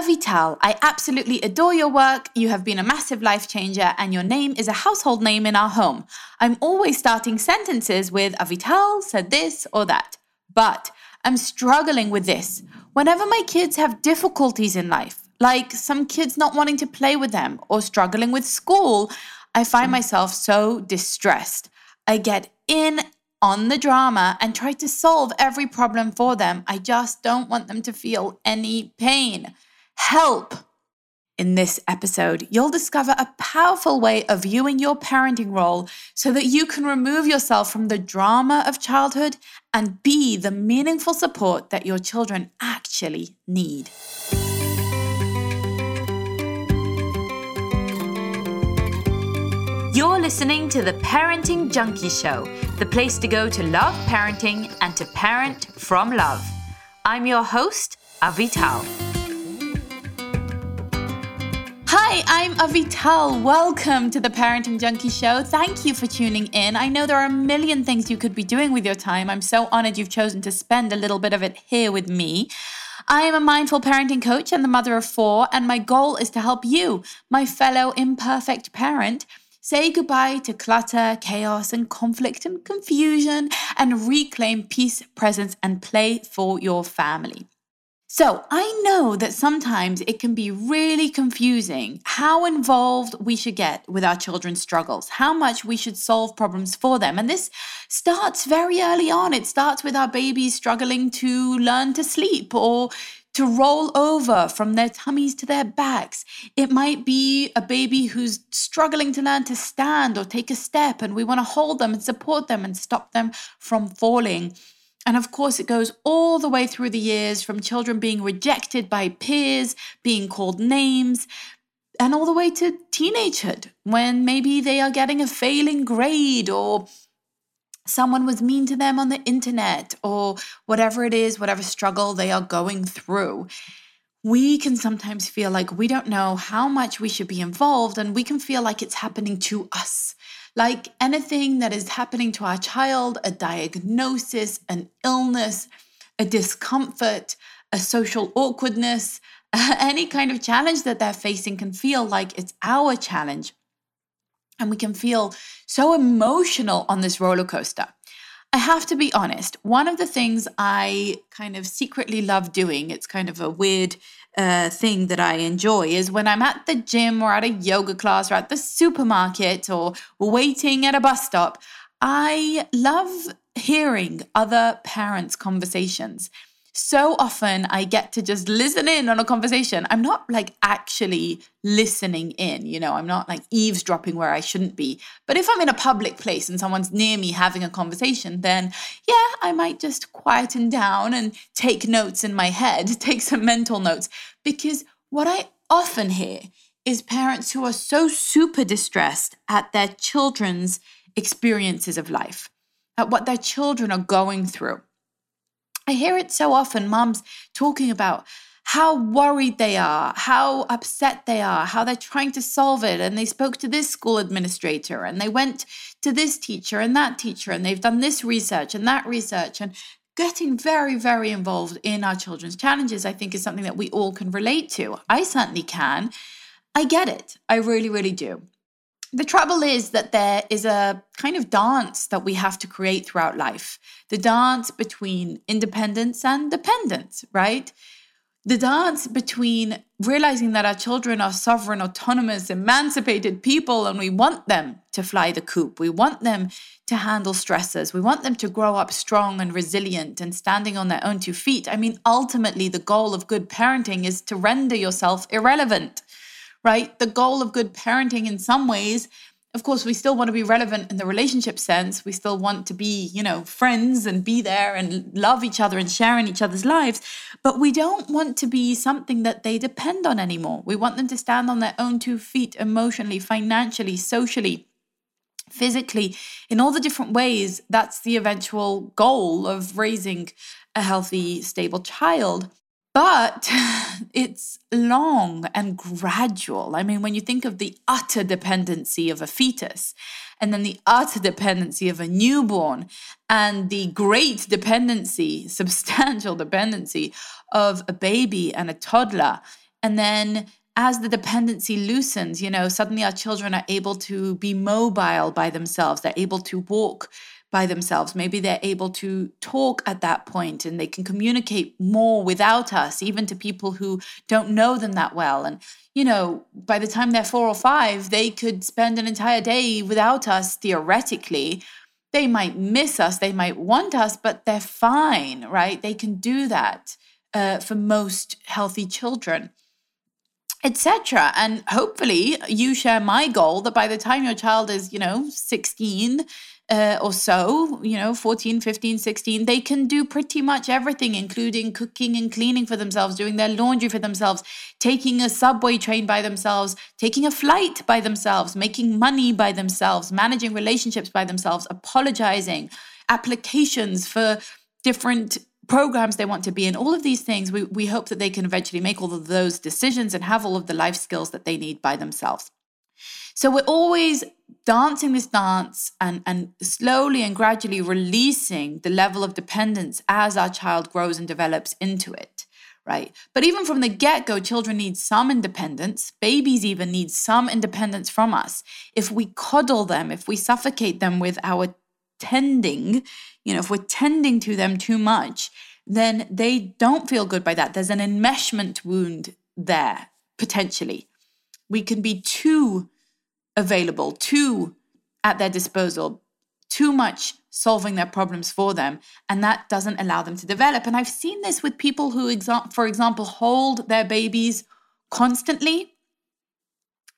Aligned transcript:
Avital. 0.00 0.56
I 0.62 0.78
absolutely 0.80 1.42
adore 1.42 1.74
your 1.74 1.88
work. 1.88 2.28
You 2.34 2.48
have 2.48 2.64
been 2.64 2.78
a 2.78 2.82
massive 2.82 3.20
life 3.20 3.46
changer, 3.46 3.92
and 3.98 4.14
your 4.14 4.22
name 4.22 4.54
is 4.56 4.66
a 4.66 4.72
household 4.72 5.22
name 5.22 5.44
in 5.44 5.54
our 5.54 5.68
home. 5.68 6.06
I'm 6.40 6.56
always 6.60 6.96
starting 6.96 7.36
sentences 7.36 8.10
with 8.10 8.32
Avital 8.36 9.02
said 9.02 9.30
this 9.30 9.66
or 9.74 9.84
that. 9.84 10.16
But 10.54 10.90
I'm 11.22 11.36
struggling 11.36 12.08
with 12.08 12.24
this. 12.24 12.62
Whenever 12.94 13.26
my 13.26 13.42
kids 13.46 13.76
have 13.76 14.00
difficulties 14.00 14.74
in 14.74 14.88
life, 14.88 15.18
like 15.38 15.70
some 15.72 16.06
kids 16.06 16.38
not 16.38 16.54
wanting 16.54 16.78
to 16.78 16.86
play 16.86 17.14
with 17.16 17.32
them 17.32 17.60
or 17.68 17.82
struggling 17.82 18.32
with 18.32 18.46
school, 18.46 19.10
I 19.54 19.64
find 19.64 19.88
hmm. 19.88 19.98
myself 19.98 20.32
so 20.32 20.80
distressed. 20.80 21.68
I 22.06 22.16
get 22.16 22.48
in 22.66 23.00
on 23.42 23.68
the 23.68 23.78
drama 23.78 24.38
and 24.40 24.54
try 24.54 24.72
to 24.72 24.88
solve 24.88 25.30
every 25.38 25.66
problem 25.66 26.10
for 26.10 26.36
them. 26.36 26.64
I 26.66 26.78
just 26.78 27.22
don't 27.22 27.50
want 27.50 27.68
them 27.68 27.82
to 27.82 27.92
feel 27.92 28.40
any 28.46 28.94
pain. 28.96 29.54
Help! 30.08 30.54
In 31.38 31.54
this 31.54 31.78
episode, 31.86 32.48
you'll 32.50 32.70
discover 32.70 33.14
a 33.16 33.28
powerful 33.38 34.00
way 34.00 34.24
of 34.26 34.42
viewing 34.42 34.80
your 34.80 34.98
parenting 34.98 35.52
role 35.52 35.88
so 36.14 36.32
that 36.32 36.46
you 36.46 36.66
can 36.66 36.84
remove 36.84 37.28
yourself 37.28 37.70
from 37.70 37.86
the 37.86 37.98
drama 37.98 38.64
of 38.66 38.80
childhood 38.80 39.36
and 39.72 40.02
be 40.02 40.36
the 40.36 40.50
meaningful 40.50 41.14
support 41.14 41.70
that 41.70 41.86
your 41.86 41.98
children 41.98 42.50
actually 42.60 43.36
need. 43.46 43.88
You're 49.94 50.18
listening 50.18 50.68
to 50.70 50.82
the 50.82 50.98
Parenting 51.04 51.70
Junkie 51.70 52.08
Show, 52.08 52.46
the 52.78 52.86
place 52.86 53.16
to 53.18 53.28
go 53.28 53.48
to 53.48 53.62
love 53.62 53.94
parenting 54.06 54.74
and 54.80 54.96
to 54.96 55.04
parent 55.04 55.66
from 55.76 56.10
love. 56.16 56.42
I'm 57.04 57.26
your 57.26 57.44
host, 57.44 57.96
Avital. 58.22 59.09
Hi, 62.12 62.24
I'm 62.26 62.56
Avital. 62.56 63.40
Welcome 63.40 64.10
to 64.10 64.18
the 64.18 64.28
Parenting 64.28 64.80
Junkie 64.80 65.08
Show. 65.08 65.44
Thank 65.44 65.84
you 65.84 65.94
for 65.94 66.08
tuning 66.08 66.48
in. 66.48 66.74
I 66.74 66.88
know 66.88 67.06
there 67.06 67.16
are 67.16 67.26
a 67.26 67.30
million 67.30 67.84
things 67.84 68.10
you 68.10 68.16
could 68.16 68.34
be 68.34 68.42
doing 68.42 68.72
with 68.72 68.84
your 68.84 68.96
time. 68.96 69.30
I'm 69.30 69.40
so 69.40 69.68
honored 69.70 69.96
you've 69.96 70.08
chosen 70.08 70.42
to 70.42 70.50
spend 70.50 70.92
a 70.92 70.96
little 70.96 71.20
bit 71.20 71.32
of 71.32 71.44
it 71.44 71.56
here 71.66 71.92
with 71.92 72.08
me. 72.08 72.48
I 73.06 73.22
am 73.22 73.36
a 73.36 73.38
mindful 73.38 73.80
parenting 73.80 74.20
coach 74.20 74.52
and 74.52 74.64
the 74.64 74.68
mother 74.68 74.96
of 74.96 75.04
four, 75.04 75.46
and 75.52 75.68
my 75.68 75.78
goal 75.78 76.16
is 76.16 76.30
to 76.30 76.40
help 76.40 76.64
you, 76.64 77.04
my 77.30 77.46
fellow 77.46 77.92
imperfect 77.92 78.72
parent, 78.72 79.24
Say 79.62 79.92
goodbye 79.92 80.38
to 80.38 80.54
clutter, 80.54 81.16
chaos, 81.20 81.72
and 81.72 81.88
conflict 81.88 82.44
and 82.44 82.64
confusion, 82.64 83.50
and 83.76 84.08
reclaim 84.08 84.64
peace, 84.64 85.02
presence, 85.14 85.54
and 85.62 85.80
play 85.80 86.22
for 86.28 86.58
your 86.58 86.82
family. 86.82 87.46
So, 88.12 88.44
I 88.50 88.82
know 88.82 89.14
that 89.14 89.32
sometimes 89.32 90.00
it 90.00 90.18
can 90.18 90.34
be 90.34 90.50
really 90.50 91.10
confusing 91.10 92.00
how 92.02 92.44
involved 92.44 93.14
we 93.20 93.36
should 93.36 93.54
get 93.54 93.88
with 93.88 94.02
our 94.02 94.16
children's 94.16 94.60
struggles, 94.60 95.10
how 95.10 95.32
much 95.32 95.64
we 95.64 95.76
should 95.76 95.96
solve 95.96 96.34
problems 96.34 96.74
for 96.74 96.98
them. 96.98 97.20
And 97.20 97.30
this 97.30 97.50
starts 97.86 98.46
very 98.46 98.80
early 98.80 99.12
on. 99.12 99.32
It 99.32 99.46
starts 99.46 99.84
with 99.84 99.94
our 99.94 100.08
babies 100.08 100.56
struggling 100.56 101.12
to 101.22 101.56
learn 101.58 101.94
to 101.94 102.02
sleep 102.02 102.52
or 102.52 102.90
to 103.34 103.46
roll 103.46 103.96
over 103.96 104.48
from 104.48 104.74
their 104.74 104.88
tummies 104.88 105.36
to 105.36 105.46
their 105.46 105.64
backs. 105.64 106.24
It 106.56 106.72
might 106.72 107.06
be 107.06 107.52
a 107.54 107.62
baby 107.62 108.06
who's 108.06 108.40
struggling 108.50 109.12
to 109.12 109.22
learn 109.22 109.44
to 109.44 109.54
stand 109.54 110.18
or 110.18 110.24
take 110.24 110.50
a 110.50 110.56
step, 110.56 111.00
and 111.00 111.14
we 111.14 111.22
want 111.22 111.38
to 111.38 111.44
hold 111.44 111.78
them 111.78 111.92
and 111.92 112.02
support 112.02 112.48
them 112.48 112.64
and 112.64 112.76
stop 112.76 113.12
them 113.12 113.30
from 113.60 113.86
falling. 113.88 114.56
And 115.06 115.16
of 115.16 115.30
course, 115.30 115.58
it 115.58 115.66
goes 115.66 115.92
all 116.04 116.38
the 116.38 116.48
way 116.48 116.66
through 116.66 116.90
the 116.90 116.98
years 116.98 117.42
from 117.42 117.60
children 117.60 117.98
being 117.98 118.22
rejected 118.22 118.88
by 118.88 119.08
peers, 119.08 119.74
being 120.02 120.28
called 120.28 120.60
names, 120.60 121.26
and 121.98 122.14
all 122.14 122.26
the 122.26 122.32
way 122.32 122.50
to 122.50 122.78
teenagehood 122.92 123.70
when 123.84 124.24
maybe 124.24 124.60
they 124.60 124.80
are 124.80 124.90
getting 124.90 125.20
a 125.20 125.26
failing 125.26 125.84
grade 125.84 126.48
or 126.48 126.86
someone 127.86 128.24
was 128.24 128.40
mean 128.40 128.66
to 128.66 128.76
them 128.76 128.98
on 128.98 129.08
the 129.08 129.22
internet 129.24 129.94
or 130.02 130.36
whatever 130.66 131.04
it 131.04 131.12
is, 131.12 131.40
whatever 131.40 131.62
struggle 131.62 132.14
they 132.14 132.30
are 132.30 132.40
going 132.40 132.84
through. 132.84 133.48
We 134.22 134.58
can 134.58 134.76
sometimes 134.76 135.28
feel 135.28 135.50
like 135.50 135.76
we 135.76 135.88
don't 135.88 136.06
know 136.06 136.36
how 136.36 136.68
much 136.68 137.00
we 137.00 137.08
should 137.08 137.28
be 137.28 137.40
involved, 137.40 137.96
and 137.96 138.14
we 138.14 138.22
can 138.22 138.38
feel 138.38 138.60
like 138.62 138.82
it's 138.82 138.94
happening 138.94 139.38
to 139.40 139.68
us. 139.72 140.14
Like 140.56 140.88
anything 141.00 141.60
that 141.60 141.72
is 141.72 141.90
happening 141.90 142.32
to 142.32 142.44
our 142.44 142.58
child, 142.58 143.18
a 143.24 143.30
diagnosis, 143.30 144.60
an 144.68 144.90
illness, 145.04 145.68
a 146.18 146.24
discomfort, 146.24 147.36
a 147.72 147.78
social 147.78 148.32
awkwardness, 148.34 149.20
any 149.54 150.06
kind 150.06 150.30
of 150.30 150.42
challenge 150.42 150.82
that 150.82 150.98
they're 150.98 151.12
facing 151.12 151.56
can 151.56 151.72
feel 151.72 152.04
like 152.04 152.36
it's 152.38 152.54
our 152.62 152.96
challenge 152.96 153.52
and 154.60 154.70
we 154.70 154.76
can 154.76 154.94
feel 154.94 155.34
so 155.66 155.94
emotional 155.94 156.84
on 156.88 157.00
this 157.00 157.20
roller 157.20 157.44
coaster. 157.44 157.88
I 158.52 158.58
have 158.58 158.84
to 158.86 158.96
be 158.96 159.12
honest, 159.12 159.56
one 159.62 159.86
of 159.86 159.96
the 159.96 160.06
things 160.06 160.48
I 160.58 161.20
kind 161.30 161.56
of 161.56 161.66
secretly 161.68 162.20
love 162.20 162.52
doing, 162.52 162.90
it's 162.90 163.06
kind 163.06 163.28
of 163.28 163.40
a 163.40 163.48
weird 163.48 163.94
uh, 164.36 164.70
thing 164.70 165.06
that 165.06 165.20
I 165.20 165.34
enjoy, 165.34 165.86
is 165.86 166.10
when 166.10 166.26
I'm 166.26 166.42
at 166.42 166.66
the 166.66 166.74
gym 166.74 167.22
or 167.22 167.32
at 167.32 167.44
a 167.44 167.50
yoga 167.50 167.94
class 167.94 168.30
or 168.30 168.34
at 168.34 168.48
the 168.48 168.56
supermarket 168.56 169.70
or 169.70 169.92
waiting 170.18 170.84
at 170.84 170.96
a 170.96 171.00
bus 171.00 171.24
stop, 171.24 171.62
I 172.00 172.66
love 172.72 173.28
hearing 173.54 174.22
other 174.34 174.80
parents' 174.82 175.36
conversations 175.36 176.28
so 176.80 177.14
often 177.18 177.66
I 177.66 177.84
get 177.84 178.12
to 178.12 178.22
just 178.22 178.48
listen 178.48 178.88
in 178.88 179.08
on 179.08 179.20
a 179.20 179.24
conversation. 179.24 179.86
I'm 179.90 180.00
not 180.00 180.24
like 180.30 180.54
actually 180.62 181.40
listening 181.62 182.30
in, 182.32 182.64
you 182.64 182.80
know, 182.80 182.94
I'm 182.94 183.06
not 183.06 183.28
like 183.28 183.42
eavesdropping 183.50 184.16
where 184.16 184.32
I 184.32 184.40
shouldn't 184.40 184.76
be. 184.76 184.98
But 185.26 185.36
if 185.36 185.46
I'm 185.50 185.60
in 185.60 185.68
a 185.68 185.74
public 185.74 186.16
place 186.16 186.48
and 186.48 186.58
someone's 186.58 186.90
near 186.90 187.18
me 187.18 187.32
having 187.32 187.62
a 187.62 187.68
conversation, 187.68 188.40
then 188.40 188.72
yeah, 189.06 189.26
I 189.42 189.52
might 189.52 189.78
just 189.78 190.12
quieten 190.12 190.70
down 190.70 191.12
and 191.12 191.34
take 191.54 191.86
notes 191.86 192.24
in 192.24 192.34
my 192.34 192.46
head, 192.46 192.88
take 193.00 193.20
some 193.20 193.44
mental 193.44 193.78
notes. 193.78 194.08
Because 194.42 194.84
what 195.10 195.26
I 195.26 195.48
often 195.68 196.10
hear 196.10 196.40
is 196.86 197.02
parents 197.02 197.52
who 197.52 197.64
are 197.64 197.74
so 197.74 198.08
super 198.08 198.64
distressed 198.64 199.36
at 199.48 199.70
their 199.72 199.88
children's 199.88 200.80
experiences 201.14 201.98
of 201.98 202.08
life, 202.08 202.48
at 202.96 203.10
what 203.10 203.26
their 203.26 203.36
children 203.36 203.92
are 203.92 203.98
going 203.98 204.46
through 204.46 204.80
I 205.86 205.92
hear 205.92 206.16
it 206.16 206.30
so 206.30 206.52
often, 206.52 206.88
moms 206.88 207.22
talking 207.54 207.90
about 207.90 208.26
how 208.64 208.94
worried 208.94 209.58
they 209.58 209.76
are, 209.76 210.12
how 210.16 210.62
upset 210.68 211.26
they 211.26 211.40
are, 211.40 211.66
how 211.66 211.82
they're 211.82 211.96
trying 211.96 212.30
to 212.32 212.42
solve 212.42 212.84
it. 212.84 213.00
And 213.00 213.18
they 213.18 213.24
spoke 213.24 213.56
to 213.58 213.68
this 213.68 213.90
school 213.90 214.18
administrator 214.18 215.04
and 215.04 215.20
they 215.20 215.28
went 215.28 215.66
to 216.02 216.12
this 216.12 216.38
teacher 216.38 216.78
and 216.78 216.94
that 216.94 217.18
teacher 217.18 217.50
and 217.50 217.66
they've 217.66 217.80
done 217.80 218.00
this 218.00 218.22
research 218.22 218.74
and 218.74 218.86
that 218.86 219.04
research. 219.06 219.60
And 219.60 219.74
getting 220.16 220.56
very, 220.56 220.96
very 220.96 221.30
involved 221.30 221.78
in 221.82 222.04
our 222.04 222.14
children's 222.14 222.54
challenges, 222.54 223.04
I 223.04 223.12
think, 223.12 223.34
is 223.34 223.42
something 223.42 223.64
that 223.64 223.76
we 223.76 223.90
all 223.90 224.12
can 224.12 224.30
relate 224.30 224.68
to. 224.70 224.98
I 225.08 225.24
certainly 225.24 225.62
can. 225.62 226.10
I 226.74 226.84
get 226.84 227.08
it. 227.08 227.38
I 227.48 227.56
really, 227.56 227.88
really 227.88 228.12
do. 228.12 228.42
The 229.12 229.24
trouble 229.24 229.62
is 229.62 229.90
that 229.90 230.12
there 230.12 230.44
is 230.50 230.64
a 230.64 231.02
kind 231.16 231.36
of 231.36 231.50
dance 231.50 232.06
that 232.08 232.24
we 232.24 232.34
have 232.34 232.58
to 232.60 232.68
create 232.68 233.06
throughout 233.06 233.36
life 233.36 233.78
the 234.08 234.18
dance 234.18 234.70
between 234.70 235.40
independence 235.48 236.24
and 236.24 236.50
dependence, 236.50 237.24
right? 237.32 237.72
The 238.44 238.56
dance 238.56 239.06
between 239.06 239.84
realizing 240.00 240.52
that 240.52 240.64
our 240.64 240.74
children 240.74 241.20
are 241.20 241.32
sovereign, 241.32 241.82
autonomous, 241.82 242.48
emancipated 242.48 243.42
people, 243.42 243.86
and 243.86 243.98
we 243.98 244.08
want 244.08 244.48
them 244.48 244.80
to 244.92 245.02
fly 245.02 245.30
the 245.30 245.42
coop. 245.42 245.78
We 245.78 245.90
want 245.90 246.22
them 246.22 246.48
to 246.86 246.96
handle 246.96 247.34
stresses. 247.34 247.92
We 247.92 248.00
want 248.00 248.22
them 248.22 248.34
to 248.36 248.48
grow 248.48 248.76
up 248.76 248.92
strong 248.92 249.40
and 249.40 249.52
resilient 249.52 250.20
and 250.20 250.34
standing 250.34 250.78
on 250.78 250.88
their 250.88 251.04
own 251.04 251.20
two 251.20 251.34
feet. 251.34 251.68
I 251.68 251.76
mean, 251.76 252.00
ultimately, 252.06 252.68
the 252.68 252.78
goal 252.78 253.12
of 253.12 253.26
good 253.26 253.48
parenting 253.50 254.04
is 254.04 254.22
to 254.22 254.36
render 254.36 254.74
yourself 254.74 255.26
irrelevant 255.30 256.02
right? 256.64 256.98
The 256.98 257.06
goal 257.06 257.42
of 257.42 257.52
good 257.52 257.72
parenting, 257.72 258.26
in 258.26 258.38
some 258.38 258.68
ways, 258.68 259.08
of 259.52 259.64
course, 259.64 259.84
we 259.84 259.94
still 259.94 260.14
want 260.14 260.28
to 260.28 260.32
be 260.32 260.44
relevant 260.44 260.92
in 260.92 260.96
the 260.96 261.04
relationship 261.04 261.58
sense. 261.58 262.04
We 262.04 262.12
still 262.12 262.38
want 262.38 262.68
to 262.68 262.74
be, 262.74 263.10
you 263.12 263.22
know, 263.22 263.42
friends 263.42 264.06
and 264.06 264.24
be 264.24 264.42
there 264.42 264.76
and 264.76 265.12
love 265.12 265.42
each 265.42 265.58
other 265.58 265.76
and 265.76 265.90
share 265.90 266.18
in 266.20 266.28
each 266.28 266.40
other's 266.40 266.64
lives. 266.64 267.00
But 267.42 267.58
we 267.58 267.72
don't 267.72 268.08
want 268.08 268.36
to 268.38 268.46
be 268.46 268.76
something 268.76 269.24
that 269.24 269.42
they 269.42 269.58
depend 269.58 270.06
on 270.06 270.20
anymore. 270.20 270.62
We 270.64 270.76
want 270.76 270.96
them 270.96 271.08
to 271.08 271.18
stand 271.18 271.50
on 271.50 271.58
their 271.58 271.74
own 271.80 271.98
two 271.98 272.16
feet 272.16 272.54
emotionally, 272.60 273.18
financially, 273.18 273.96
socially, 273.96 274.68
physically, 275.50 276.14
in 276.48 276.60
all 276.60 276.70
the 276.70 276.78
different 276.78 277.12
ways. 277.12 277.60
That's 277.68 278.00
the 278.00 278.16
eventual 278.16 278.92
goal 278.94 279.48
of 279.48 279.76
raising 279.76 280.30
a 280.76 280.82
healthy, 280.82 281.42
stable 281.42 281.80
child. 281.80 282.50
But 282.92 283.48
it's 284.12 284.58
long 284.72 285.46
and 285.54 285.76
gradual. 285.76 286.74
I 286.74 286.82
mean, 286.82 287.02
when 287.02 287.14
you 287.14 287.20
think 287.20 287.44
of 287.44 287.58
the 287.58 287.76
utter 287.86 288.24
dependency 288.24 289.10
of 289.10 289.22
a 289.22 289.26
fetus, 289.26 289.94
and 290.40 290.52
then 290.52 290.62
the 290.62 290.80
utter 290.86 291.20
dependency 291.20 291.88
of 291.88 292.00
a 292.00 292.08
newborn, 292.08 292.88
and 293.28 293.70
the 293.70 293.88
great 293.88 294.48
dependency, 294.48 295.46
substantial 295.60 296.34
dependency 296.34 297.14
of 297.52 297.82
a 297.88 297.92
baby 297.92 298.54
and 298.54 298.70
a 298.70 298.74
toddler, 298.74 299.40
And 299.82 299.98
then 299.98 300.46
as 300.76 301.00
the 301.00 301.08
dependency 301.08 301.76
loosens, 301.76 302.40
you 302.40 302.50
know, 302.50 302.68
suddenly 302.68 303.04
our 303.04 303.12
children 303.12 303.54
are 303.54 303.64
able 303.68 303.94
to 303.94 304.34
be 304.36 304.54
mobile 304.54 305.30
by 305.30 305.50
themselves. 305.50 306.00
They're 306.00 306.12
able 306.16 306.38
to 306.40 306.60
walk 306.60 307.08
by 307.50 307.66
themselves. 307.66 308.14
Maybe 308.14 308.40
they're 308.40 308.60
able 308.62 308.90
to 308.90 309.30
talk 309.40 309.82
at 309.86 310.00
that 310.00 310.26
point 310.26 310.64
and 310.64 310.78
they 310.78 310.86
can 310.86 311.04
communicate 311.04 311.74
more 311.80 312.22
without 312.22 312.72
us, 312.72 313.02
even 313.02 313.26
to 313.26 313.34
people 313.34 313.72
who 313.72 314.00
don't 314.28 314.50
know 314.50 314.78
them 314.78 314.92
that 314.92 315.14
well. 315.14 315.44
And, 315.44 315.60
you 315.94 316.04
know, 316.04 316.44
by 316.54 316.78
the 316.78 316.86
time 316.86 317.10
they're 317.10 317.24
four 317.24 317.48
or 317.48 317.54
five, 317.54 318.10
they 318.10 318.30
could 318.30 318.62
spend 318.62 318.98
an 318.98 319.08
entire 319.08 319.40
day 319.40 319.82
without 319.82 320.28
us 320.28 320.56
theoretically. 320.56 321.62
They 322.12 322.26
might 322.26 322.56
miss 322.56 323.00
us, 323.00 323.18
they 323.18 323.32
might 323.32 323.56
want 323.56 323.94
us, 323.94 324.16
but 324.16 324.44
they're 324.44 324.60
fine, 324.60 325.44
right? 325.46 325.80
They 325.80 325.94
can 325.94 326.16
do 326.16 326.46
that 326.48 326.96
uh, 327.34 327.58
for 327.58 327.74
most 327.74 328.36
healthy 328.46 328.86
children 328.86 329.50
etc 330.62 331.32
and 331.36 331.64
hopefully 331.68 332.36
you 332.46 332.74
share 332.74 333.00
my 333.00 333.26
goal 333.28 333.62
that 333.62 333.72
by 333.72 333.88
the 333.88 333.96
time 333.96 334.24
your 334.24 334.34
child 334.34 334.68
is 334.68 334.92
you 334.92 334.98
know 334.98 335.26
16 335.30 336.20
uh, 336.70 336.98
or 337.02 337.12
so, 337.12 337.82
you 337.82 337.96
know, 337.96 338.14
14, 338.14 338.60
15, 338.60 338.98
16, 338.98 339.44
they 339.44 339.60
can 339.60 339.86
do 339.86 340.04
pretty 340.04 340.40
much 340.40 340.68
everything, 340.68 341.16
including 341.16 341.72
cooking 341.72 342.16
and 342.16 342.30
cleaning 342.30 342.64
for 342.64 342.76
themselves, 342.76 343.16
doing 343.16 343.36
their 343.36 343.48
laundry 343.48 343.88
for 343.88 343.98
themselves, 343.98 344.44
taking 344.78 345.20
a 345.20 345.28
subway 345.28 345.76
train 345.76 346.06
by 346.06 346.22
themselves, 346.22 346.76
taking 346.96 347.26
a 347.26 347.30
flight 347.30 347.84
by 347.86 347.98
themselves, 348.00 348.54
making 348.54 348.98
money 348.98 349.32
by 349.32 349.50
themselves, 349.50 350.12
managing 350.12 350.54
relationships 350.54 351.08
by 351.08 351.24
themselves, 351.24 351.66
apologizing, 351.70 352.70
applications 353.08 354.06
for 354.06 354.38
different 354.84 355.38
programs 355.66 356.16
they 356.16 356.24
want 356.24 356.44
to 356.44 356.52
be 356.52 356.66
in, 356.66 356.76
all 356.76 356.94
of 356.94 357.02
these 357.02 357.22
things. 357.22 357.50
We, 357.50 357.64
we 357.64 357.86
hope 357.86 358.08
that 358.10 358.20
they 358.20 358.30
can 358.30 358.44
eventually 358.44 358.80
make 358.80 359.02
all 359.02 359.12
of 359.12 359.26
those 359.26 359.58
decisions 359.58 360.14
and 360.14 360.22
have 360.24 360.46
all 360.46 360.56
of 360.56 360.66
the 360.66 360.74
life 360.74 360.96
skills 360.96 361.30
that 361.30 361.44
they 361.44 361.56
need 361.56 361.82
by 361.82 361.96
themselves. 361.96 362.50
So 363.34 363.50
we're 363.50 363.60
always 363.66 364.24
dancing 364.64 365.12
this 365.12 365.26
dance 365.26 365.92
and, 366.00 366.22
and 366.26 366.52
slowly 366.60 367.22
and 367.22 367.34
gradually 367.34 367.80
releasing 367.80 368.78
the 368.80 368.90
level 368.90 369.24
of 369.24 369.34
dependence 369.34 370.02
as 370.08 370.36
our 370.36 370.48
child 370.48 370.90
grows 370.90 371.18
and 371.18 371.26
develops 371.26 371.74
into 371.80 372.12
it. 372.12 372.46
Right. 372.86 373.14
But 373.34 373.44
even 373.44 373.66
from 373.66 373.80
the 373.80 373.88
get 373.88 374.26
go, 374.26 374.40
children 374.40 374.78
need 374.78 374.96
some 374.96 375.30
independence. 375.30 376.12
Babies 376.20 376.64
even 376.64 376.90
need 376.90 377.10
some 377.10 377.48
independence 377.48 378.08
from 378.10 378.34
us. 378.34 378.64
If 378.96 379.12
we 379.12 379.26
coddle 379.26 379.84
them, 379.84 380.10
if 380.10 380.26
we 380.26 380.34
suffocate 380.34 380.98
them 380.98 381.20
with 381.20 381.38
our 381.44 381.74
tending, 382.18 383.02
you 383.44 383.52
know, 383.52 383.60
if 383.60 383.70
we're 383.70 383.76
tending 383.78 384.40
to 384.40 384.56
them 384.56 384.76
too 384.76 384.98
much, 384.98 385.50
then 385.86 386.26
they 386.30 386.58
don't 386.58 387.08
feel 387.08 387.26
good 387.26 387.44
by 387.44 387.54
that. 387.54 387.74
There's 387.74 387.90
an 387.90 387.98
enmeshment 387.98 388.84
wound 388.84 389.34
there, 389.56 390.08
potentially. 390.38 391.09
We 391.70 391.82
can 391.82 392.02
be 392.02 392.20
too 392.20 392.90
available, 393.56 394.12
too 394.12 394.76
at 395.24 395.38
their 395.38 395.48
disposal, 395.48 396.22
too 396.68 396.92
much 396.92 397.34
solving 397.50 397.94
their 397.94 398.06
problems 398.06 398.52
for 398.52 398.74
them. 398.74 399.00
And 399.28 399.42
that 399.42 399.68
doesn't 399.68 400.00
allow 400.00 400.22
them 400.22 400.36
to 400.36 400.46
develop. 400.46 400.86
And 400.86 400.96
I've 400.96 401.08
seen 401.08 401.40
this 401.42 401.62
with 401.62 401.78
people 401.78 402.10
who, 402.10 402.36
for 402.72 402.86
example, 402.86 403.24
hold 403.24 403.88
their 403.88 404.04
babies 404.04 404.64
constantly. 405.10 405.94